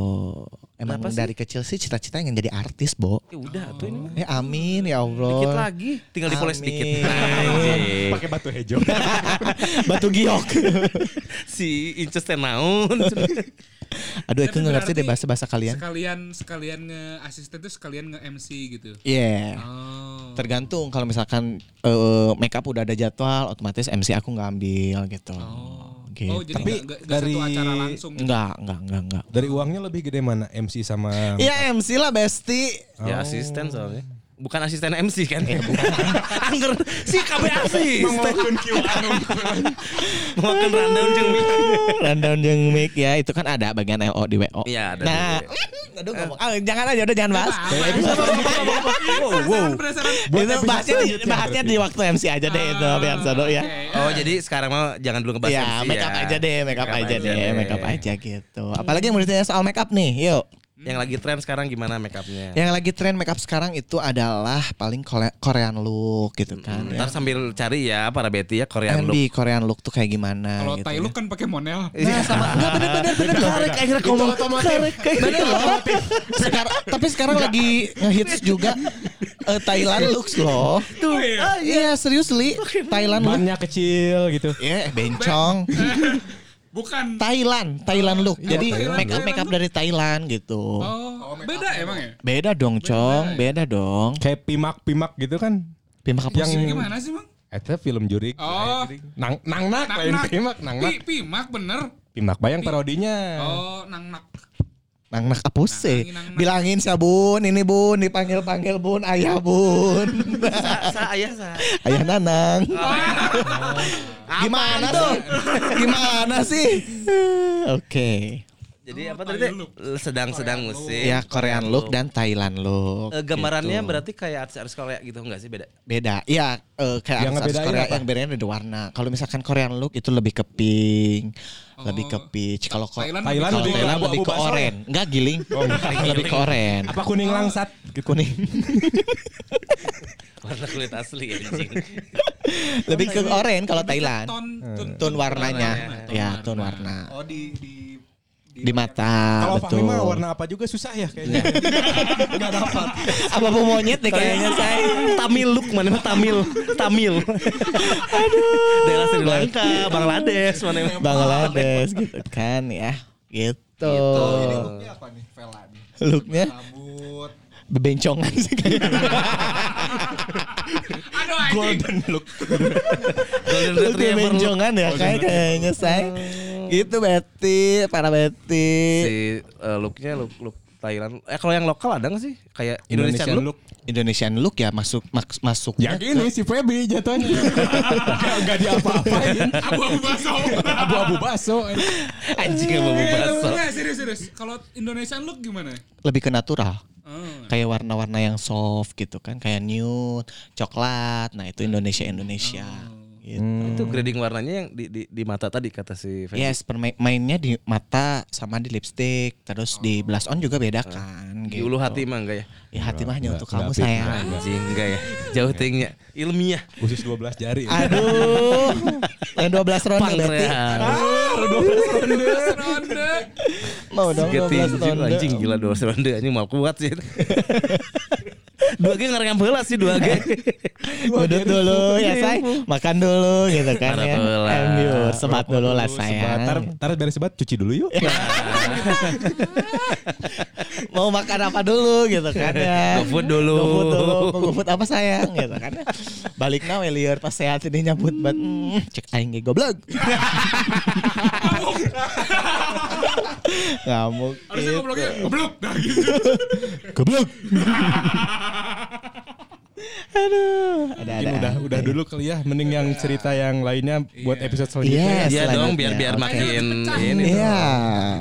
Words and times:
Emang 0.76 0.96
Kenapa 0.96 1.12
sih? 1.12 1.18
dari 1.18 1.34
kecil 1.34 1.60
sih 1.60 1.76
cita-cita 1.76 2.16
ingin 2.16 2.32
jadi 2.32 2.48
artis, 2.48 2.94
Bo. 2.94 3.20
Ya 3.28 3.36
udah 3.36 3.64
tuh 3.76 3.84
ini. 3.84 4.16
Ya 4.16 4.26
amin 4.32 4.86
ya 4.86 5.02
Allah. 5.02 5.36
Dikit 5.36 5.52
lagi, 5.52 5.90
tinggal 6.08 6.30
dipoles 6.30 6.56
Amin. 6.56 6.68
dikit. 6.72 7.04
Pakai 8.10 8.28
batu 8.30 8.48
hejo. 8.48 8.76
Batu 9.90 10.08
giok. 10.08 10.46
si 11.50 11.68
Inces 11.98 12.24
teh 12.24 12.32
naon. 12.32 12.96
Aduh, 14.30 14.42
aku 14.42 14.56
nggak 14.56 14.74
ngerti 14.76 14.92
deh 14.92 15.04
bahasa-bahasa 15.04 15.44
kalian. 15.44 15.74
sekalian 15.74 16.18
sekalian 16.30 16.80
nge 16.86 17.02
asisten 17.24 17.58
tuh 17.58 17.68
sekalian 17.68 18.04
nge 18.08 18.20
MC 18.22 18.48
gitu. 18.70 18.90
Iya. 19.02 19.58
Oh. 19.58 20.32
Tergantung 20.34 20.88
kalau 20.88 21.04
misalkan 21.04 21.58
eh, 21.82 22.30
make 22.36 22.54
up 22.54 22.64
udah 22.64 22.82
ada 22.82 22.94
jadwal, 22.94 23.50
otomatis 23.50 23.86
MC 23.86 24.14
aku 24.14 24.30
nggak 24.30 24.48
ambil 24.48 24.98
gitu. 25.08 25.34
Oh. 25.34 26.06
Gitu. 26.10 26.28
Oh, 26.28 26.42
jadi 26.42 26.54
Tapi 26.54 26.70
nggak- 26.70 26.84
nggak- 26.84 27.00
nggak 27.00 27.18
satu 27.18 27.26
dari- 27.32 27.54
acara 27.54 27.72
langsung. 27.78 28.12
gitu. 28.12 28.22
Enggak, 28.22 28.52
enggak, 28.58 28.78
enggak, 28.78 29.00
enggak. 29.00 29.24
Dari 29.30 29.48
uangnya 29.48 29.80
lebih 29.80 30.00
gede 30.04 30.20
mana? 30.20 30.46
MC 30.50 30.74
sama 30.82 31.10
Iya 31.36 31.72
MC 31.72 31.88
lah 31.96 32.10
Besti. 32.10 32.62
Ya 33.00 33.24
asisten 33.24 33.72
soalnya. 33.72 34.04
Bukan 34.40 34.56
asisten 34.64 34.96
MC 34.96 35.28
kan? 35.28 35.44
Ya, 35.44 35.60
bukan. 35.60 35.84
Angger 36.48 36.72
si 37.04 37.20
KB 37.20 37.44
asisten. 37.44 38.08
Mau 38.08 38.24
makan 40.48 40.70
rundown 40.70 41.08
jeung 41.12 41.28
mic. 41.28 41.44
Rundown 42.08 42.38
jeung 42.40 42.62
mic 42.72 42.92
ya 42.94 43.20
itu 43.20 43.30
kan 43.30 43.44
ada 43.44 43.70
bagian 43.70 44.00
LO 44.00 44.24
di 44.24 44.36
WO. 44.36 44.64
Iya, 44.64 44.96
ada 44.96 45.02
Nah, 45.04 45.36
aduh 45.92 46.12
ngomong. 46.16 46.38
Ah, 46.40 46.56
jangan 46.56 46.84
aja 46.88 47.02
udah 47.04 47.12
jangan 47.12 47.32
bahas. 47.36 47.54
Wow, 49.20 49.76
itu 50.32 50.56
bahasnya 50.64 50.94
di, 50.98 51.08
bahasnya 51.24 51.62
di 51.62 51.74
waktu 51.76 52.00
MC 52.10 52.24
aja 52.30 52.48
deh 52.48 52.64
itu 52.72 52.88
biar 52.96 53.18
seru 53.20 53.44
ya. 53.46 53.62
Oh 53.92 54.10
jadi 54.10 54.32
sekarang 54.40 54.70
mau 54.70 54.84
jangan 54.96 55.20
dulu 55.20 55.36
ngebahas 55.36 55.52
Ya, 55.52 55.64
MC 55.82 55.88
make 55.88 56.00
up 56.00 56.12
ya. 56.12 56.20
aja 56.24 56.36
deh, 56.38 56.56
make 56.64 56.80
up 56.80 56.88
aja 56.88 56.96
aja 57.04 57.16
deh, 57.18 57.34
deh. 57.34 57.48
make 57.52 57.72
up 57.72 57.82
aja 57.82 58.12
gitu. 58.16 58.64
Apalagi 58.72 59.04
yang 59.04 59.14
mau 59.14 59.22
ditanya 59.22 59.44
soal 59.44 59.60
make 59.60 59.76
up 59.76 59.90
nih, 59.90 60.32
yuk. 60.32 60.44
Yang 60.80 60.96
lagi 60.96 61.16
tren 61.20 61.36
sekarang 61.44 61.68
gimana 61.68 62.00
make 62.00 62.16
upnya? 62.16 62.56
Yang 62.56 62.70
lagi 62.72 62.90
tren 62.96 63.12
make 63.12 63.28
up 63.28 63.36
sekarang 63.36 63.76
itu 63.76 64.00
adalah 64.00 64.64
paling 64.80 65.04
Korean 65.36 65.76
look 65.76 66.32
gitu 66.40 66.56
kan. 66.64 66.88
ya. 66.88 66.96
Ntar 66.96 67.12
sambil 67.12 67.52
cari 67.52 67.92
ya 67.92 68.08
para 68.08 68.32
Betty 68.32 68.64
ya 68.64 68.66
Korean 68.66 69.04
Kan 69.04 69.04
look. 69.04 69.12
di 69.12 69.28
Korean 69.28 69.68
look 69.68 69.84
tuh 69.84 69.92
kayak 69.92 70.08
gimana 70.08 70.64
kalau 70.64 70.80
gitu. 70.80 70.88
Thai 70.88 70.96
ya. 70.96 71.00
look 71.04 71.12
kan 71.12 71.28
pakai 71.28 71.44
monel. 71.44 71.92
Nah, 71.92 72.22
sama 72.24 72.56
enggak 72.56 72.70
bener 72.80 72.88
bener 72.96 73.12
bener 73.12 73.34
loh. 73.36 73.50
Karek 73.52 73.72
akhirnya 73.76 74.00
ngomong 74.08 74.30
loh. 74.32 75.80
Sekarang 76.40 76.72
tapi 76.88 77.06
sekarang 77.12 77.36
lagi 77.36 77.68
ngehits 78.00 78.40
juga 78.40 78.72
eh, 79.52 79.60
Thailand 79.60 80.04
looks 80.16 80.40
loh. 80.40 80.80
Tuh. 80.96 81.20
Ah, 81.36 81.60
iya 81.60 81.92
serius 81.92 82.32
li 82.32 82.56
Thailand 82.88 83.28
look. 83.28 83.36
bannya 83.36 83.56
kecil 83.60 84.32
gitu. 84.32 84.56
Ya 84.64 84.88
bencong. 84.96 85.68
Bukan. 86.70 87.18
Thailand, 87.18 87.82
Thailand 87.82 88.22
look. 88.22 88.38
Jadi 88.38 88.70
Thailand, 88.70 88.94
make 88.94 89.10
up 89.10 89.22
make 89.26 89.40
up 89.42 89.48
dari 89.50 89.66
Thailand 89.66 90.30
gitu. 90.30 90.78
Oh, 90.78 91.34
beda 91.42 91.68
emang 91.82 91.98
ya? 91.98 92.10
Beda 92.22 92.50
dong, 92.54 92.78
Cong. 92.78 93.34
Beda 93.34 93.66
dong. 93.66 94.14
Kayak 94.22 94.46
pimak-pimak 94.46 95.18
gitu 95.18 95.34
kan. 95.34 95.66
Pimak 96.06 96.30
apa 96.30 96.38
Yang- 96.38 96.50
sih? 96.54 96.70
Gimana 96.70 96.96
sih, 97.02 97.10
Bang? 97.10 97.26
Itu 97.50 97.74
film 97.82 98.06
jurik. 98.06 98.38
Oh. 98.38 98.86
Nang 99.18 99.42
nang 99.42 99.66
nak 99.66 99.90
lain 99.98 100.14
pimak 100.30 100.56
nang 100.62 100.78
nak. 100.78 100.90
Pi- 100.94 101.02
Pimak 101.02 101.50
bener. 101.50 101.90
Pimak 102.14 102.38
bayang 102.38 102.62
parodinya. 102.62 103.16
Oh, 103.42 103.82
nang 103.90 104.14
nak. 104.14 104.22
Nang 105.10 105.26
nak. 105.26 105.42
Nanging, 105.42 106.14
nang- 106.14 106.38
Bilangin 106.38 106.78
sa 106.78 106.94
bun, 106.94 107.42
ini 107.42 107.66
bun, 107.66 107.98
dipanggil 107.98 108.46
panggil 108.46 108.78
bun, 108.78 109.02
ayah 109.02 109.42
bun, 109.42 110.06
Sa, 110.38 110.94
sa 110.94 111.02
ayah 111.18 111.34
sa. 111.34 111.50
ayah 111.82 112.06
nanang. 112.06 112.62
Apa 114.30 114.46
Gimana 114.46 114.86
tuh? 114.94 115.12
Gimana 115.74 116.46
sih? 116.46 116.86
Oke. 117.74 118.46
Jadi 118.80 119.06
apa 119.06 119.22
tadi? 119.22 119.46
Sedang-sedang 119.98 120.66
musik. 120.66 121.06
Ya 121.06 121.22
Korean 121.22 121.70
look 121.70 121.90
dan 121.90 122.10
Thailand 122.10 122.58
look. 122.58 123.14
Eh, 123.14 123.22
gambarannya 123.22 123.78
gitu. 123.78 123.86
berarti 123.86 124.10
kayak 124.10 124.50
artis-artis 124.50 124.74
Korea 124.74 124.98
gitu 124.98 125.22
enggak 125.22 125.38
sih 125.38 125.46
beda? 125.46 125.66
beda. 125.82 126.26
Iya, 126.26 126.58
eh, 126.58 126.98
kayak 126.98 127.20
Yang 127.22 127.34
artis 127.38 127.38
ngebedain 127.54 127.66
Korea 127.70 127.82
apa? 127.86 127.94
yang 127.94 128.04
bedanya 128.06 128.28
ada 128.34 128.48
warna. 128.48 128.82
Kalau 128.90 129.08
misalkan 129.10 129.42
Korean 129.42 129.78
look 129.78 129.94
itu 129.94 130.10
lebih 130.10 130.34
ke 130.34 130.42
pink, 130.42 131.38
lebih 131.86 132.04
ke 132.08 132.18
peach. 132.30 132.64
Kalau 132.68 132.86
Thailand 132.88 133.24
Thailand 133.24 133.52
kalau 133.52 133.60
lebih 133.64 133.72
ke 133.72 133.78
Thailand 133.80 134.00
lebih 134.00 134.18
ke 134.20 134.30
basah. 134.32 134.50
oren. 134.52 134.74
Enggak 134.86 135.06
giling. 135.10 135.38
lebih 136.10 136.24
ke 136.26 136.36
oren. 136.36 136.82
Apa 136.88 137.02
kuning 137.04 137.30
langsat? 137.30 137.68
Kuning. 138.04 138.30
Warna 140.40 140.66
kulit 140.72 140.92
asli 140.96 141.26
anjing. 141.36 141.70
lebih 142.88 143.06
ke 143.12 143.20
oren 143.28 143.62
kalau 143.68 143.84
Thailand. 143.84 144.26
Ton, 144.26 144.46
ton, 144.72 144.88
Tone 144.96 145.16
warnanya. 145.20 145.72
warnanya. 145.76 146.12
Ya, 146.12 146.28
Tone 146.40 146.60
warna. 146.64 147.12
Oh 147.12 147.20
di 147.20 147.52
di 148.50 148.66
Di 148.66 148.72
mata, 148.74 149.46
Kalau 149.46 149.62
Fahmi 149.62 149.78
betul. 149.78 149.86
mah 149.86 150.02
warna 150.02 150.26
apa 150.34 150.44
juga 150.44 150.66
susah 150.66 150.90
ya 150.92 151.06
kayaknya. 151.06 151.38
nggak 152.36 152.50
dapat. 152.50 152.86
Apa 153.30 153.46
mau 153.48 153.62
monyet 153.62 154.02
deh 154.02 154.10
kayaknya 154.10 154.50
saya. 154.58 155.14
Tamil 155.14 155.48
look 155.54 155.70
mana 155.70 155.94
mah 155.94 156.02
Tamil. 156.02 156.42
Tamil. 156.74 157.22
Aduh. 157.22 158.44
Daerah 158.84 159.06
Sri 159.08 159.22
Lanka, 159.22 159.64
Bangladesh 159.88 160.58
mana 160.66 160.78
mah. 160.82 160.98
Bangladesh 160.98 161.90
gitu 161.94 162.18
kan 162.28 162.66
ya. 162.68 162.98
Gitu. 163.30 163.86
Ini 163.86 164.56
looknya 164.58 164.90
apa 164.92 165.06
nih? 165.08 165.24
Vela 165.30 165.62
nih. 165.70 165.82
Looknya 166.00 166.44
Rambut. 166.50 167.30
bebencongan 167.70 168.32
sih 168.34 168.54
kayaknya. 168.58 168.90
Golden 171.54 171.96
look. 172.10 172.26
Golden 173.50 173.74
Look 173.74 173.86
Retriever 173.94 174.16
bebencongan 174.18 174.72
ya 174.74 174.90
kayak 174.94 175.18
kayaknya 175.22 175.72
saya. 175.74 176.10
Gitu 176.70 176.96
Betty, 177.02 177.86
para 177.90 178.08
Betty. 178.10 178.70
Si 179.02 179.16
eh, 179.42 179.78
looknya 179.78 180.14
look 180.14 180.34
look 180.38 180.56
Thailand. 180.80 181.20
Eh 181.28 181.36
kalau 181.36 181.52
yang 181.52 181.68
lokal 181.68 182.00
ada 182.00 182.08
nggak 182.08 182.22
sih? 182.24 182.34
Kayak 182.56 182.80
Indonesian, 182.88 183.28
Indonesian 183.28 183.44
look? 183.44 183.58
Indonesian 183.84 184.32
look 184.40 184.56
ya 184.56 184.68
masuk 184.72 185.04
mak, 185.12 185.28
masuknya. 185.44 185.94
Ya 185.94 186.00
gini 186.00 186.26
si 186.32 186.40
Feby 186.42 186.88
jatuhnya. 186.88 187.28
Gak, 188.20 188.36
gak 188.44 188.58
diapa-apain. 188.60 189.48
Abu-abu 189.52 189.98
baso. 190.00 190.32
Abu-abu 190.64 191.14
baso. 191.20 191.56
Anjing 192.36 192.68
yang 192.68 192.84
bawa 192.84 192.96
baso. 192.96 193.48
Enggak, 193.52 193.70
serius 193.72 193.96
serius. 194.00 194.20
Kalau 194.32 194.56
Indonesian 194.76 195.24
look 195.24 195.40
gimana? 195.40 195.72
lebih 196.00 196.20
ke 196.24 196.30
natural. 196.32 196.80
Oh. 197.04 197.44
Kayak 197.50 197.66
warna-warna 197.66 198.22
yang 198.22 198.36
soft 198.38 198.94
gitu 198.94 199.18
kan, 199.18 199.42
kayak 199.42 199.60
nude, 199.60 200.30
coklat. 200.54 201.34
Nah, 201.34 201.50
itu 201.50 201.66
Indonesia 201.66 202.06
Indonesia. 202.06 202.64
Gitu. 203.30 203.46
Itu 203.78 203.82
grading 203.86 204.18
warnanya 204.18 204.52
yang 204.64 204.66
di, 204.74 204.84
di, 204.90 205.02
di 205.06 205.22
mata 205.22 205.46
tadi 205.46 205.70
kata 205.70 205.94
si 205.94 206.26
Fendi. 206.26 206.42
Yes, 206.42 206.66
permain 206.66 206.98
mainnya 206.98 207.38
di 207.38 207.54
mata 207.62 208.26
sama 208.34 208.58
di 208.58 208.74
lipstick, 208.74 209.38
terus 209.46 209.78
di 209.78 210.02
blush 210.02 210.26
on 210.26 210.42
juga 210.42 210.58
beda 210.58 210.82
kan. 210.82 211.46
Di 211.46 211.62
gitu. 211.62 211.70
ulu 211.70 211.78
hati 211.78 212.02
mah 212.02 212.18
enggak 212.26 212.36
ya? 212.42 212.44
Ya 212.70 212.82
hati 212.86 213.02
mahnya 213.06 213.34
untuk 213.38 213.46
Nggak 213.46 213.70
kamu 213.70 213.78
sayang. 213.78 214.08
Anjing 214.10 214.62
enggak 214.74 214.86
ya? 214.90 214.98
Jauh 215.38 215.52
tingnya. 215.54 215.90
Ilmiah. 216.10 216.62
Usus 216.82 217.06
12 217.06 217.38
jari. 217.38 217.64
Aduh, 217.70 218.74
yang 219.38 219.50
12 219.54 219.90
ronde 219.90 220.10
berarti. 220.18 220.46
Pangrean. 220.50 220.78
Ronde. 222.58 223.10
Mau 223.94 224.10
dong 224.10 224.30
12 224.30 224.74
Segitu 224.74 224.90
ronde. 224.90 225.06
anjing 225.06 225.32
gila 225.38 225.56
dua 225.58 225.74
ronde 225.78 226.10
anjing 226.18 226.34
mau 226.34 226.46
kuat 226.50 226.74
sih. 226.82 226.90
dua 228.78 228.94
ge 228.94 229.06
ngarang 229.10 229.38
heula 229.40 229.60
sih 229.64 229.76
dua 229.80 229.98
ge. 229.98 230.20
Duduk 231.10 231.42
dulu 231.44 231.98
ya 232.00 232.14
say, 232.16 232.38
makan 232.64 232.94
dulu 233.02 233.50
gitu 233.50 233.72
kan 233.80 233.98
ya. 234.00 234.16
Ambil 234.20 235.12
sebat 235.16 235.46
dulu 235.48 235.70
lah 235.74 235.88
sayang. 235.90 236.46
Tar, 236.46 236.58
tar 236.76 236.90
beres 236.94 237.14
sebat 237.16 237.32
cuci 237.34 237.56
dulu 237.56 237.72
yuk. 237.86 237.90
Mau 240.94 241.10
makan 241.12 241.40
apa 241.50 241.60
dulu 241.64 242.06
gitu 242.08 242.30
kan 242.32 242.54
ya. 242.54 242.98
GoFood 243.02 243.26
dulu. 243.28 243.56
GoFood 243.58 243.92
dulu. 243.92 244.16
Mau 244.30 244.40
GoFood 244.50 244.68
apa 244.68 244.84
sayang 244.86 245.34
gitu 245.34 245.56
kan. 245.56 245.72
ya. 245.74 245.84
Balik 246.36 246.64
na 246.68 246.80
we 246.80 246.90
lieur 246.92 247.18
pas 247.20 247.34
sehat 247.34 247.64
ini 247.68 247.82
nyambut 247.90 248.14
bat. 248.20 248.34
Hmm, 248.36 248.80
cek 248.92 249.06
aing 249.12 249.32
ge 249.36 249.40
goblok. 249.44 249.76
Ngamuk. 253.90 254.34
Harusnya 254.46 254.70
gitu. 254.70 254.78
gobloknya 254.80 255.08
goblok 255.18 255.52
dah 255.58 255.74
gitu. 255.84 256.02
Goblok. 256.94 257.26
Aduh, 260.10 260.90
ada 260.94 261.12
ada. 261.18 261.30
Udah 261.38 261.52
udah 261.64 261.80
dulu 261.80 262.02
kali 262.06 262.30
ya. 262.30 262.42
Mending 262.46 262.70
yang 262.70 262.86
cerita 262.98 263.34
yang 263.34 263.66
lainnya 263.66 264.06
buat 264.22 264.38
episode 264.38 264.68
selanjutnya. 264.70 265.26
Iya, 265.26 265.26
Iya 265.30 265.44
dong 265.54 265.74
biar 265.74 265.92
biar 265.98 266.14
makin 266.20 266.86
ini. 267.00 267.24
Iya. 267.34 267.58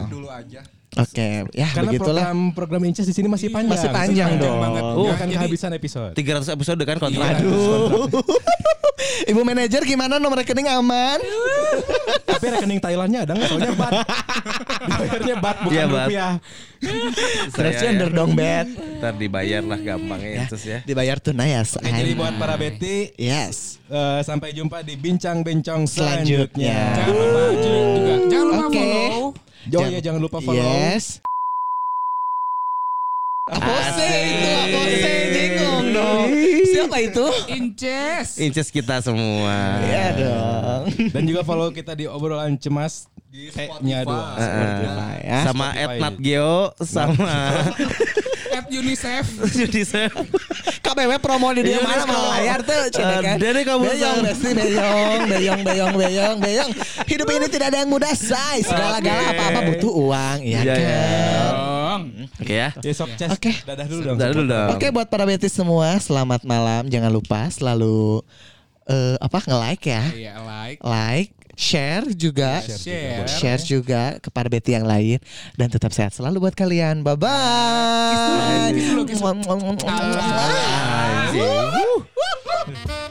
Dulu 0.10 0.28
aja. 0.30 0.62
Oke, 1.02 1.30
ya 1.52 1.68
Karena 1.70 1.90
begitulah. 1.90 2.24
program 2.26 2.40
program 2.52 2.82
Inces 2.84 3.04
di 3.04 3.14
sini 3.14 3.26
masih 3.26 3.48
panjang. 3.48 3.72
Masih 3.72 3.90
panjang 3.90 4.32
dong. 4.36 4.58
banget. 4.58 4.84
Oh, 4.84 5.06
Ya, 5.06 5.14
akan 5.14 5.26
jadi- 5.26 5.36
kehabisan 5.40 5.72
episode. 5.72 6.14
300 6.14 6.50
episode 6.50 6.82
kan 6.82 6.98
kontrak. 6.98 7.40
Aduh. 7.40 8.10
Ibu 9.22 9.42
manajer 9.42 9.84
gimana 9.84 10.16
nomor 10.16 10.40
rekening 10.40 10.68
aman? 10.70 11.20
Tapi 12.30 12.46
rekening 12.50 12.80
Thailandnya 12.80 13.24
ada 13.24 13.32
nggak? 13.34 13.48
Soalnya 13.48 13.74
bat. 13.74 13.92
Dibayarnya 14.82 15.36
bat 15.38 15.58
bukan 15.60 15.76
Iya, 15.76 15.86
bat. 15.86 16.08
rupiah. 16.08 16.32
Transgender 17.50 18.10
dong, 18.10 18.32
Bet. 18.34 18.68
Ntar 19.00 19.14
dibayar 19.16 19.60
lah 19.62 19.76
gampang 19.78 20.22
ya, 20.22 20.48
Sus 20.48 20.64
ya. 20.64 20.80
Dibayar 20.84 21.18
tunai 21.18 21.52
ya, 21.52 21.62
Oke, 21.64 21.84
jadi 21.84 22.12
buat 22.14 22.36
para 22.36 22.56
Betty, 22.56 23.12
Yes. 23.16 23.80
eh, 23.86 24.22
sampai 24.22 24.52
jumpa 24.52 24.82
di 24.82 24.96
bincang-bincang 24.96 25.84
Selanjutnya. 25.84 26.96
selanjutnya. 26.96 26.96
Jangan 26.98 27.16
lupa 27.18 27.44
juga. 27.58 28.14
Jangan 28.26 28.46
lupa 28.48 28.64
Oke. 28.66 28.80
follow. 28.80 29.24
Jo, 29.66 29.84
ya 29.84 30.00
jangan 30.00 30.22
lupa 30.22 30.40
follow. 30.40 30.56
Yes. 30.56 31.20
Apose 33.50 34.06
itu, 34.06 34.52
Apose 34.54 35.12
jengong 35.34 35.86
dong. 35.90 36.28
Siapa 36.70 36.98
itu? 37.02 37.26
Inces. 37.50 38.28
Inces 38.38 38.70
kita 38.70 39.02
semua. 39.02 39.82
Iya 39.82 40.08
dong. 40.16 40.84
Dan 41.10 41.24
juga 41.26 41.42
follow 41.42 41.74
kita 41.74 41.92
di 41.92 42.06
obrolan 42.06 42.56
cemas 42.56 43.10
Di 43.28 43.50
Spotify. 43.50 44.06
dua. 44.06 44.38
Spotify 44.38 45.16
ya. 45.20 45.40
Sama 45.44 45.68
Spotify. 45.68 45.82
Ed 45.82 46.00
Nat 46.00 46.16
Geo 46.20 46.56
sama 46.80 47.34
At 48.50 48.66
UNICEF. 48.68 49.26
Unicef. 49.64 50.12
KBW 50.80 51.12
promo 51.18 51.50
di 51.52 51.62
dia 51.64 51.78
Iya, 51.78 51.86
mana 51.86 51.96
Nis, 51.98 52.08
mau 52.08 52.24
layar 52.30 52.60
tuh 52.62 52.82
cina 52.90 53.16
kan. 53.20 53.36
Ada 53.38 53.48
deh 53.52 53.64
kamu, 53.64 53.84
Beyong 53.86 54.00
San. 54.16 54.26
besti 54.26 54.50
beyong, 54.52 55.22
beyong, 55.28 55.62
beyong, 55.62 55.94
beyong, 55.96 56.38
beyong. 56.40 56.70
Hidup 57.06 57.28
ini 57.30 57.46
tidak 57.48 57.68
ada 57.70 57.78
yang 57.82 57.90
mudah, 57.90 58.10
say. 58.12 58.62
Segala-gala 58.62 59.22
apa-apa 59.30 59.60
butuh 59.70 59.92
uang, 59.92 60.38
iya 60.42 60.60
Iya, 60.62 60.74
iya. 60.74 60.90
kan. 60.90 61.50
Dong. 61.90 62.02
Oke 62.40 62.54
ya. 62.56 62.70
Ya 62.76 62.94
sok 62.94 63.10
Ces. 63.16 63.30
Oke. 63.30 63.52
Dadah 63.64 63.86
dulu 63.86 64.02
dong. 64.04 64.18
Dadah 64.18 64.34
dulu 64.34 64.46
dong. 64.48 64.68
Oke 64.74 64.88
buat 64.90 65.08
para 65.08 65.24
betis 65.24 65.52
semua, 65.52 65.98
selamat 66.00 66.42
malam. 66.44 66.86
Jangan 66.86 67.12
lupa 67.12 67.50
selalu 67.50 68.22
eh, 68.86 69.16
apa 69.20 69.38
nge-like 69.42 69.86
ya. 69.86 70.04
Iya, 70.10 70.34
like. 70.42 70.80
Like, 70.82 71.32
share 71.60 72.08
juga. 72.16 72.64
Share. 72.64 73.28
Share 73.28 73.60
juga 73.60 74.16
kepada 74.24 74.48
Betty 74.48 74.80
yang 74.80 74.88
lain 74.88 75.20
dan 75.60 75.68
tetap 75.68 75.92
sehat 75.92 76.16
selalu 76.16 76.48
buat 76.48 76.56
kalian. 76.56 77.04
Bye 77.04 77.20
bye. 77.20 78.72
Kiss 78.72 78.88
dulu, 78.96 79.04
kiss 79.04 79.20
dulu, 79.20 79.76
kiss 79.76 79.84
dulu. 82.80 83.08